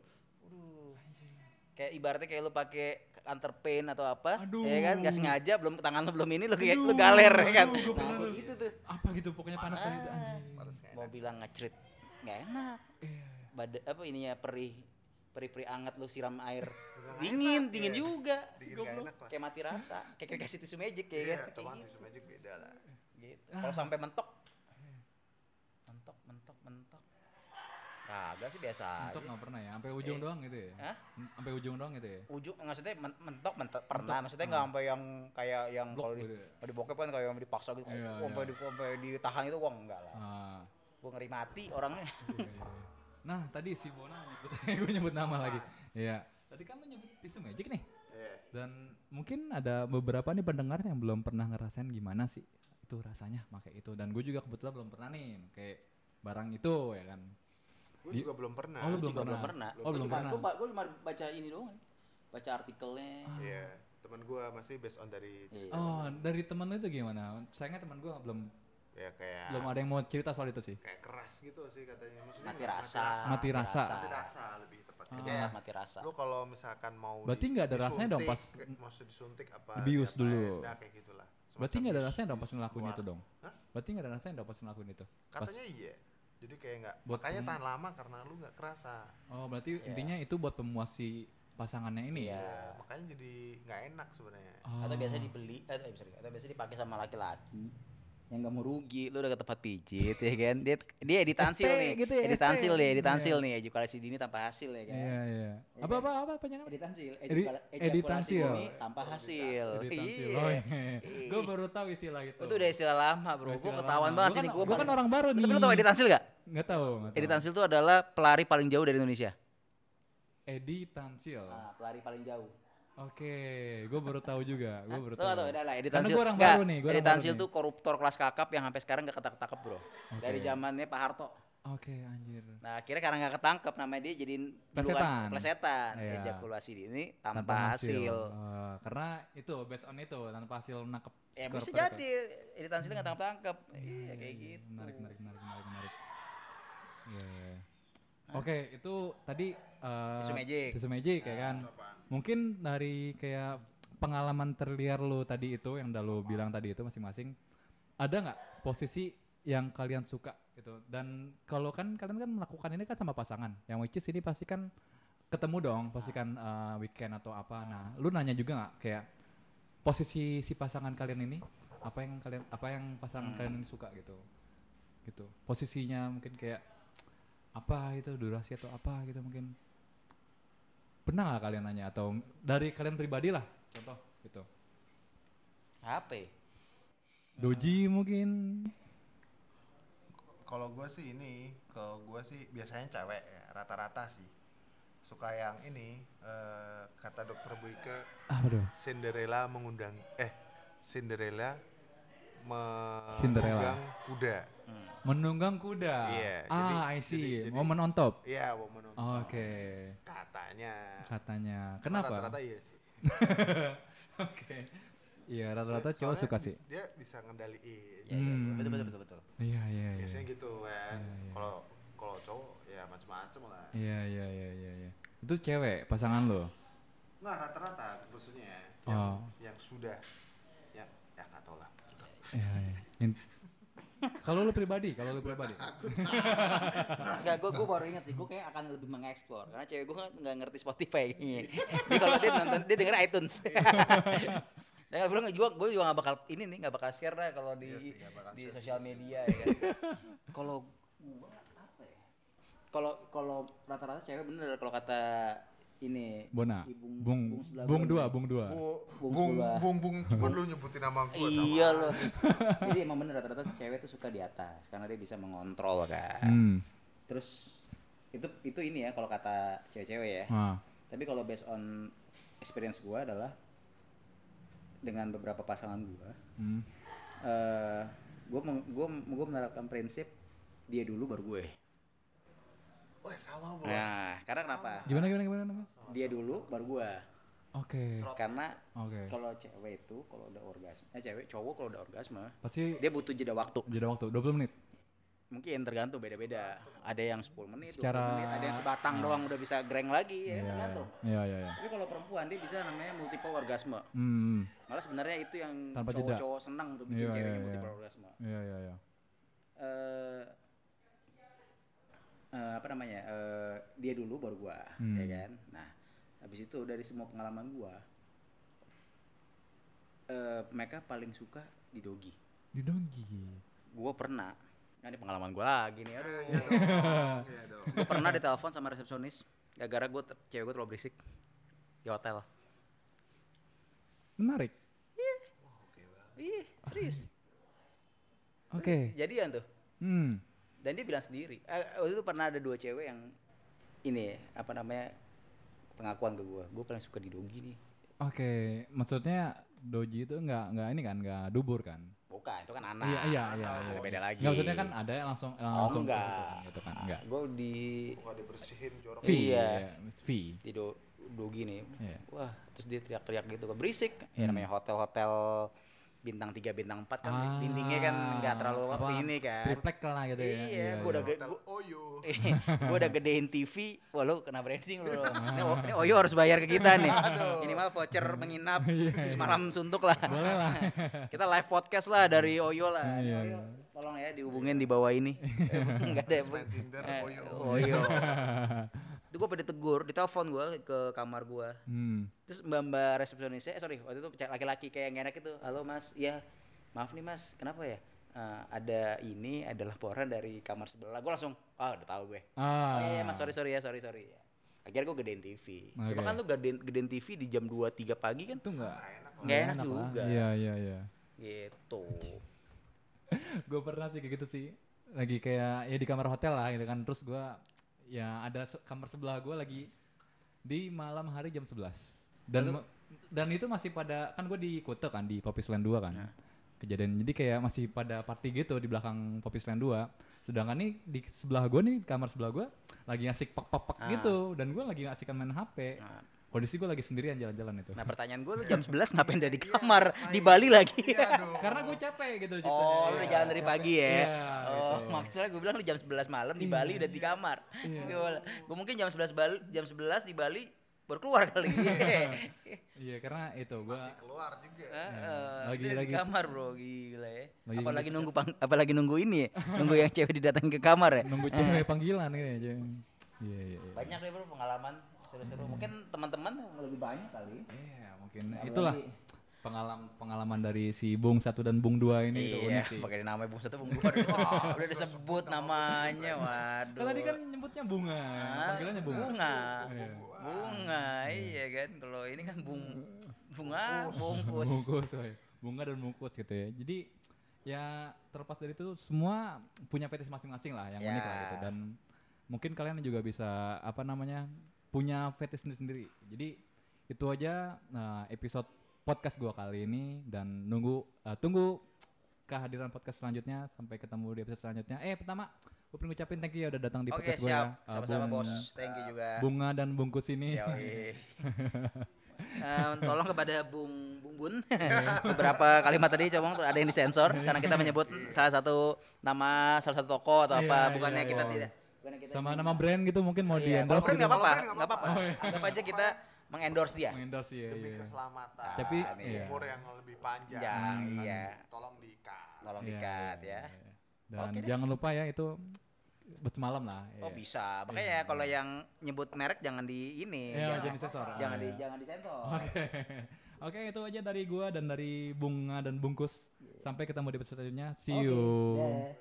[1.74, 2.88] Kayak ibaratnya kayak lu pakai
[3.22, 4.66] antar pain atau apa, Aduh.
[4.66, 7.52] ya kan nggak sengaja belum tangan lu belum ini lu kayak lu Aduh, galer ya
[7.54, 7.68] kan.
[7.70, 8.72] aduh, Nah, kayak gitu tuh.
[8.88, 10.16] Apa gitu pokoknya panas gitu Ah.
[10.16, 10.42] anjing.
[10.96, 11.76] Mau bilang ngecrit
[12.24, 12.80] nggak enak.
[13.04, 13.26] Iya.
[13.52, 14.74] Bada, apa ininya perih
[15.38, 16.66] perih-perih anget lu siram air
[17.22, 18.00] dingin enak, dingin iya.
[18.00, 19.30] juga Dingin enak lah.
[19.30, 22.74] kayak mati rasa kayak dikasih tisu magic kayak Iya, kan Kayak tisu magic beda lah.
[23.16, 23.52] gitu.
[23.52, 24.28] kalau sampai mentok
[25.86, 27.02] mentok mentok mentok
[28.04, 29.72] kagak sih biasa Mentok nggak pernah ya?
[29.74, 30.22] Sampai ujung Eh.
[30.22, 30.72] doang gitu ya?
[30.80, 30.96] Hah?
[31.30, 32.22] Sampai ujung doang gitu ya?
[32.30, 34.66] ujung maksudnya men- mentok mentok pernah Mentok, maksudnya nggak ah.
[34.66, 36.48] sampai yang kayak yang kalau di, gitu ya?
[36.64, 38.48] di bokep kan kayak yang dipaksa gitu Iya, sampai iya.
[38.48, 40.60] di sampai ditahan itu gua enggak lah Ah.
[40.98, 42.66] gua ngeri mati orangnya Iya, iya.
[43.28, 45.60] Nah tadi si Bona nyebut, gue nyebut nama lagi.
[45.92, 46.24] Iya.
[46.48, 47.82] Tadi kan lu nyebut tisu magic nih.
[48.16, 48.34] Iya.
[48.56, 48.70] Dan
[49.12, 52.42] mungkin ada beberapa nih pendengar yang belum pernah ngerasain gimana sih
[52.82, 53.92] itu rasanya pakai itu.
[53.94, 55.78] Dan gue juga kebetulan belum pernah nih kayak
[56.24, 57.22] barang itu ya kan.
[58.08, 58.80] Gue juga belum pernah.
[58.88, 59.44] Oh, lu belum juga belum pernah?
[59.44, 60.32] pernah Oh, Gua belum cuma, pernah.
[60.56, 61.70] gua cuma baca ini doang
[62.28, 63.12] baca artikelnya
[63.44, 63.66] Iya.
[63.98, 65.52] temen gue masih based on dari.
[65.76, 67.44] Oh, dari temen lu itu gimana?
[67.52, 68.48] Sayangnya temen gua belum
[68.98, 70.76] ya kayak belum ada yang mau cerita soal itu sih.
[70.76, 73.04] kayak keras gitu sih katanya maksudnya Mati rasa.
[73.28, 73.82] Mati rasa.
[73.86, 75.24] mati rasa lebih tepatnya Ah.
[75.24, 76.00] kayak mati rasa.
[76.02, 80.18] lu kalau misalkan mau Berarti nggak ada rasanya dong pas- disuntik, maksud disuntik apa diapain,
[80.18, 80.46] dulu.
[80.60, 82.94] nah kayak gitulah Berarti Semacam nggak ada rasanya dong pas ngelakuin luar.
[82.94, 83.20] itu dong?
[83.40, 83.54] Hah?
[83.72, 85.06] Berarti nggak ada rasanya dong pas ngelakuin itu?
[85.28, 85.94] Pas, katanya iya
[86.38, 88.96] jadi kayak nggak makanya tahan lama karena lu nggak kerasa
[89.28, 89.86] oh berarti Iya.
[89.88, 92.34] intinya itu buat pemuas si pasangannya ini Iya.
[92.34, 92.42] ya?
[92.44, 95.00] Ya, makanya jadi nggak enak sebenarnya Atau Oh.
[95.00, 97.74] biasa dibeli, eh, eh, sorry, atau biasa dipakai sama laki-laki
[98.28, 101.92] yang nggak mau rugi, lu udah ke tempat pijit ya kan, dia dia editansil nih,
[101.96, 102.76] gitu ya, editansil ST.
[102.76, 103.44] nih, editansil Iya.
[103.48, 104.96] nih, ejakulasi dini tanpa hasil ya kan.
[104.96, 105.52] Iya iya.
[105.74, 106.12] Ya Apa kan?
[106.12, 106.46] apa apa?
[106.68, 108.48] Editansil, Edi- ejukala- ejakulasi editansil.
[108.52, 109.68] dini tanpa hasil.
[109.80, 110.28] Editansil.
[110.28, 110.36] Iya.
[110.36, 110.64] Oh iya.
[111.24, 112.42] Gue baru tahu istilah itu.
[112.44, 114.64] Itu udah istilah lama bro, gue ketahuan banget sini kan- gue.
[114.66, 115.42] gua kan orang baru nih.
[115.42, 116.24] Tapi lu tau editansil gak?
[116.44, 116.86] Nggak tahu.
[117.00, 117.20] nggak tahu.
[117.24, 119.32] Editansil itu adalah pelari paling jauh dari Indonesia.
[120.44, 121.44] Editansil.
[121.48, 122.52] Ah, pelari paling jauh.
[122.98, 123.36] Oke,
[123.86, 124.82] gue baru tahu juga.
[124.90, 125.38] Gue baru Tuh, tahu.
[125.38, 126.16] tuh, udah lah Karena editansil.
[126.18, 129.18] gua orang baru nih, gua editansil baru tuh koruptor kelas kakap yang sampai sekarang gak
[129.22, 129.78] ketangkep bro.
[130.18, 130.46] Dari Oke.
[130.50, 131.28] zamannya Pak Harto.
[131.68, 132.42] Oke, anjir.
[132.64, 134.96] Nah akhirnya karena nggak ketangkep namanya dia jadiin Plesetan.
[134.96, 135.94] duluan plesetan.
[136.00, 136.14] Iya.
[136.24, 138.16] Ejakulasi dini tanpa, hasil.
[138.34, 141.14] Eh, karena itu based on itu tanpa hasil nangkep.
[141.36, 142.10] Ya skor bisa jadi
[142.56, 143.58] editansil nggak tangkep tangkep.
[143.78, 144.68] Iya kayak iya, gitu.
[144.74, 145.94] Menarik, menarik, menarik, menarik, menarik.
[147.08, 147.60] Iya, iya, iya.
[148.34, 148.94] Oke, itu
[149.28, 150.70] tadi eh Tisu magic.
[150.72, 151.56] tisu magic ya kan.
[152.08, 153.60] Mungkin dari kayak
[153.98, 157.34] pengalaman terliar lu tadi itu yang udah lu bilang tadi itu masing-masing
[157.98, 159.10] ada nggak posisi
[159.44, 160.80] yang kalian suka gitu?
[160.88, 164.46] Dan kalau kan kalian kan melakukan ini kan sama pasangan yang which is ini pasti
[164.46, 164.70] kan
[165.28, 167.66] ketemu dong pasti kan eh, weekend atau apa.
[167.68, 169.04] Nah lu nanya juga nggak kayak
[169.84, 171.40] posisi si pasangan kalian ini
[171.84, 173.38] apa yang kalian apa yang pasangan Hmm.
[173.40, 174.16] kalian ini suka gitu?
[175.08, 175.26] Gitu.
[175.48, 176.60] Posisinya mungkin kayak
[177.56, 179.56] apa itu durasi atau apa gitu mungkin
[181.08, 183.96] pernah nggak kalian nanya atau dari kalian pribadi lah contoh
[184.28, 184.44] gitu
[185.80, 186.12] Apa?
[186.20, 186.28] ya?
[187.40, 188.28] doji mungkin
[190.44, 194.28] kalau gue sih ini kalau gue sih biasanya cewek ya rata-rata sih
[195.08, 197.56] suka yang ini eh, kata dokter
[198.52, 200.32] tuh Cinderella mengundang eh
[200.84, 201.56] Cinderella
[203.18, 203.54] Cinderella.
[203.58, 204.38] menunggang kuda.
[204.64, 204.86] Hmm.
[205.04, 205.96] menunggang kuda?
[206.10, 207.16] Iya, ah jadi- I see.
[207.18, 208.14] jadi- jadi- momen on top?
[208.24, 209.50] Iya mau menunggang oke.
[210.04, 210.74] Katanya.
[211.06, 211.60] Katanya.
[211.74, 212.08] Cuma kenapa?
[212.14, 212.78] rata-rata iya sih.
[214.20, 214.58] Oke.
[215.28, 216.56] Iya rata-rata cowok suka sih.
[216.66, 218.04] dia bisa ngendaliin.
[218.04, 218.56] Ya, ya, Hmm.
[218.56, 219.20] betul betul betul betul.
[219.38, 220.00] iya iya iya.
[220.02, 220.98] Biasanya gitu kan.
[220.98, 221.32] Iya, iya.
[221.32, 221.56] kalau
[221.94, 223.66] kalau cowok ya macam-macam lah.
[223.72, 224.90] Iya iya iya iya iya.
[225.20, 226.48] itu cewek pasangan lo?
[227.20, 228.56] Nggak rata-rata maksudnya.
[228.84, 229.18] Yang Oh.
[229.38, 229.96] yang sudah
[230.74, 231.70] yang ya nggak tau lah
[232.36, 232.52] iya
[233.00, 233.14] iya
[234.22, 235.58] kalau lu pribadi kalau lu pribadi
[237.18, 240.36] Enggak, gue gue baru ingat sih, gue kayak akan lebih mengeksplor karena cewek gue nggak
[240.38, 241.50] ngerti Spotify kayaknya.
[241.50, 243.42] Jadi kalau dia nonton, dia denger iTunes.
[244.88, 247.68] Dan gue juga gue juga gak bakal ini nih nggak bakal share lah kalau di
[247.74, 248.86] Iya di sosial sih.
[248.86, 249.48] media ya kan.
[250.30, 250.64] Kalau
[251.02, 252.02] gua apa ya?
[252.70, 255.02] Kalau kalau rata-rata cewek bener kalau kata
[255.80, 259.58] ini Bona Ibung- bung Bung sebelah bung dua bung dua Bu- Bung bung sebelah.
[259.62, 261.92] bung bung cuma lu nyebutin nama gua sama Iya loh.
[262.66, 266.18] Jadi emang bener rata-rata cewek tuh suka di atas karena dia bisa mengontrol kan.
[266.26, 266.56] hmm.
[267.06, 267.54] Terus
[268.10, 270.26] itu itu ini ya kalau kata cewek-cewek ya.
[270.28, 270.56] ah.
[270.90, 271.94] Tapi kalau based on
[272.40, 273.30] experience gua adalah
[274.78, 276.62] dengan beberapa pasangan gua, hmm.
[277.22, 277.84] eh
[278.30, 280.08] gua gua gua menerapkan prinsip
[280.66, 281.44] dia dulu baru gue.
[283.08, 283.66] Wah sama bos.
[283.66, 284.72] Nah, karena kenapa?
[284.84, 285.64] gimana gimana gimana gimana?
[285.90, 286.92] Dia dulu baru gua.
[287.54, 292.24] oke Karena oke kalau cewek itu kalau udah orgasme, eh cewek cowok kalau udah orgasme,
[292.38, 293.64] pasti dia butuh jeda waktu.
[293.66, 294.52] jeda waktu 20 menit
[295.28, 296.56] Mungkin tergantung beda-beda.
[296.82, 300.24] Ada yang 10 menit, 20 Secara- menit, ada yang sebatang doang udah bisa greng lagi
[300.26, 300.88] ya, Iya, tergantung.
[301.04, 303.80] iya iya iya Tapi kalau perempuan dia bisa namanya multiple orgasme.
[303.92, 304.40] hmm.
[304.68, 308.10] Malah sebenarnya itu yang cowok-cowok senang untuk bikin Iya, ceweknya iya, multiple orgasme.
[308.22, 308.76] iya iya iya
[309.58, 310.24] Eh
[312.30, 313.00] eh, apa namanya?
[313.06, 314.96] eh, dia dulu baru gua, Hmm.
[314.96, 315.32] ya kan?
[315.52, 315.68] Nah,
[316.20, 317.76] habis itu dari semua pengalaman gua
[320.08, 322.16] eh mereka paling suka di dogi.
[322.48, 323.04] di donggi
[323.72, 324.32] Gua pernah
[324.78, 326.00] Nah, ini pengalaman gua lagi nih.
[326.00, 326.22] Aduh.
[326.24, 326.54] Iya dong.
[327.28, 327.66] Iya dong.
[327.68, 330.94] Gue pernah ditelepon sama resepsionis gara-gara gue cewek gue terlalu berisik
[331.82, 332.22] di hotel.
[334.16, 334.50] menarik
[336.18, 337.06] Ih, serius.
[338.50, 339.46] oke Jadian tuh.
[339.78, 340.18] hmm.
[340.68, 341.40] Dan dia bilang sendiri.
[341.42, 343.00] Eh, waktu itu pernah ada dua cewek yang
[343.82, 344.92] ini apa namanya
[345.74, 346.44] pengakuan ke gue.
[346.46, 347.58] Gue paling suka di dogi nih.
[347.98, 348.32] oke
[348.70, 353.02] maksudnya doji itu nggak nggak ini kan nggak dubur kan bukan itu kan anak Iya
[353.02, 353.48] iya iya.
[353.50, 353.82] Anak, iya.
[353.82, 356.06] beda lagi Nggak maksudnya kan ada yang langsung oh langsung enggak
[356.46, 357.02] gitu kan enggak.
[357.02, 357.54] gue di
[357.96, 359.02] Bukan dibersihin jorok.
[359.02, 359.10] V.
[359.10, 359.50] Iya.
[359.98, 360.10] V.
[360.38, 360.66] di do,
[361.10, 361.98] dogi nih Iya.
[362.08, 364.28] wah terus dia teriak-teriak gitu kan berisik ya Hmm.
[364.30, 365.12] namanya hotel-hotel
[366.00, 370.04] bintang 3 bintang 4 kan Ah, dindingnya kan nggak terlalu apa, ini kan Triplek lah
[370.08, 370.38] gitu ya.
[370.46, 371.84] Iya, gua udah Hotel Gua- Oyo.
[372.48, 373.56] gue udah gedein TV,
[373.90, 374.96] wah lu kena branding lu.
[374.96, 376.94] Ini, O- ini Oyo harus bayar ke kita nih.
[377.42, 378.64] Minimal voucher menginap
[379.10, 380.00] semalam suntuk lah.
[380.00, 380.54] Iya, Boleh lah.
[381.12, 382.98] kita live podcast lah dari Oyo lah.
[382.98, 383.38] Iya, Oyo,
[383.70, 385.20] tolong ya dihubungin di bawah ini.
[385.84, 386.18] Enggak ada.
[386.46, 387.24] Tinder, Eh, Oyo.
[387.36, 387.78] Oyo.
[389.08, 391.50] Itu gue pada tegur, ditelepon gue ke kamar gue.
[391.64, 392.12] Hmm.
[392.28, 395.32] Terus mbak-mbak resepsionisnya, eh sorry, waktu itu laki-laki kayak yang enak itu.
[395.40, 396.20] Halo mas, ya
[396.76, 397.80] maaf nih mas, kenapa ya?
[398.18, 401.00] Eh, ada ini ada laporan dari kamar sebelah.
[401.00, 402.22] Gue langsung, ah udah tahu gue.
[402.36, 402.44] Ah.
[402.44, 404.12] Oh iya, iya, mas, sorry sorry ya, sorry sorry.
[404.68, 405.72] Akhirnya gue gedein TV.
[405.72, 406.04] Cuma Oke.
[406.04, 409.14] kan lu gedein, gedein TV di jam 2 3 pagi kan Itu enggak Nggak enak
[409.24, 409.66] nggak enak, lah.
[409.88, 410.02] juga.
[410.04, 410.80] Iya iya iya.
[411.16, 411.84] Gitu.
[413.50, 414.46] gue pernah sih kayak gitu sih
[414.92, 417.24] lagi kayak ya di kamar hotel lah gitu kan terus gue
[417.90, 419.62] ya ada se- kamar sebelah gue lagi
[420.40, 421.72] di malam hari jam 11
[422.26, 422.62] dan Lalu?
[423.10, 426.12] dan itu masih pada kan gue di Kute kan di Popis Land 2 kan Nah.
[426.58, 429.88] kejadian jadi kayak masih pada party gitu di belakang Popis Land 2
[430.24, 432.46] sedangkan nih di sebelah gue nih kamar sebelah gue
[432.84, 433.90] lagi ngasih pak pak pak Ah.
[433.90, 437.88] gitu dan gue lagi ngasihkan main HP Nah, kondisi gue lagi sendirian jalan-jalan itu nah
[437.90, 440.24] pertanyaan gue lu jam 11 ngapain udah di Iya, kamar di main.
[440.24, 440.80] Bali lagi?
[440.84, 441.06] Iya
[441.38, 443.52] karena gue capek gitu Oh, lu udah jalan dari Capek.
[443.54, 443.88] pagi ya?
[443.88, 444.06] Iya,
[444.46, 444.92] oh, gitu.
[444.92, 446.54] maksudnya gue bilang lu jam 11 malam di Iya.
[446.54, 447.38] Bali udah di kamar.
[447.60, 447.82] Iya.
[448.44, 450.44] Gue mungkin jam 11 Bali, jam 11 di Bali
[450.84, 451.52] baru keluar kali.
[452.76, 454.68] iya karena itu gue Masih keluar juga.
[454.68, 457.26] Heeh, Lagi- dia di lagi- kamar bro gila ya.
[457.44, 461.04] Lagi apalagi nunggu pang, apalagi nunggu ini ya, nunggu yang cewek didatangin ke kamar ya.
[461.04, 462.52] nunggu cewek panggilan ini aja
[463.18, 463.72] iya iya iya.
[463.74, 464.74] Banyak deh bro pengalaman
[465.08, 465.44] seru-seru.
[465.46, 467.40] Mungkin teman-teman lebih banyak kali.
[467.48, 468.76] Iya, mungkin Apalagi- itulah
[469.38, 472.80] pengalaman pengalaman dari si Bung satu dan Bung dua ini itu Iya, unik sih.
[472.84, 474.28] pakai namanya Bung Satu Bung Dua udah disebut,
[474.60, 476.12] udah disebut namanya.
[476.18, 476.76] Waduh.
[476.76, 479.00] Kan tadi kan nyebutnya bunga, Ah, panggilannya bunga.
[479.02, 479.34] bunga.
[479.70, 479.88] Iya.
[480.18, 481.70] Bunga, iya kan.
[481.80, 482.64] Kalau ini kan bung
[483.32, 484.48] bunga bungkus.
[484.50, 485.12] Bungkus, woy.
[485.38, 486.50] bunga dan bungkus gitu ya.
[486.52, 486.78] Jadi
[487.48, 487.64] ya
[488.12, 489.40] terlepas dari itu semua
[489.70, 491.56] punya fetish masing-masing lah yang unik lah gitu dan
[492.28, 493.24] mungkin kalian juga bisa
[493.62, 494.28] apa namanya
[494.72, 495.86] punya fetish sendiri-sendiri.
[496.12, 496.28] Jadi
[496.88, 498.48] itu aja nah, episode
[498.88, 501.60] podcast gua kali ini dan nunggu eh, tunggu
[502.28, 504.78] kehadiran podcast selanjutnya sampai ketemu di episode selanjutnya.
[504.84, 505.32] Eh pertama
[505.68, 507.52] gue pengen ngucapin thank you ya udah datang di Oke podcast gue siap, ya.
[507.52, 508.52] Eh, sama-sama Bung- bos.
[508.56, 509.10] Thank you juga.
[509.20, 510.36] Bunga dan bungkus ini.
[512.18, 514.34] Eh, tolong kepada Bung Bung Bun
[515.14, 518.74] beberapa kalimat tadi coba ada yang disensor karena kita menyebut salah satu
[519.06, 521.10] nama salah satu toko atau Iya, apa iya, bukannya iya.
[521.14, 521.52] kita tidak
[521.88, 524.04] bukannya kita Sama nama brand gitu mungkin mau di Iya, kalau endorse brand gitu.
[524.04, 524.88] nggak apa-apa, Kalau brand nggak apa-apa.
[525.24, 525.88] Anggap aja kita
[526.28, 526.92] mengendorse dia.
[526.92, 527.50] Mengendorse ya.
[527.56, 527.78] Demi iya.
[527.80, 528.54] keselamatan.
[528.60, 529.24] Tapi, iya.
[529.24, 530.42] umur yang lebih panjang.
[530.44, 531.24] Jangan, Kan iya.
[531.48, 532.28] Tolong diikat.
[532.44, 533.42] Tolong Iya, dikat iya, ya.
[533.48, 533.72] iya.
[534.08, 534.48] Dan Oke deh.
[534.48, 535.26] jangan lupa ya itu
[536.20, 536.84] buat semalam lah.
[537.00, 537.16] Oh iya.
[537.16, 537.46] bisa.
[537.64, 538.48] Makanya kalau yang
[538.80, 540.36] nyebut merek jangan di ini.
[540.36, 541.06] Iya, jangan, jangan disensor.
[541.16, 541.56] jangan di Iya.
[541.56, 542.20] jangan disensor.
[542.28, 542.64] Oke.
[543.38, 546.26] Oke, itu aja dari gua dan dari Bunga dan Bungkus.
[546.58, 547.78] Sampai ketemu di episode selanjutnya.
[547.78, 548.18] See Oke, you.
[548.58, 548.88] dah.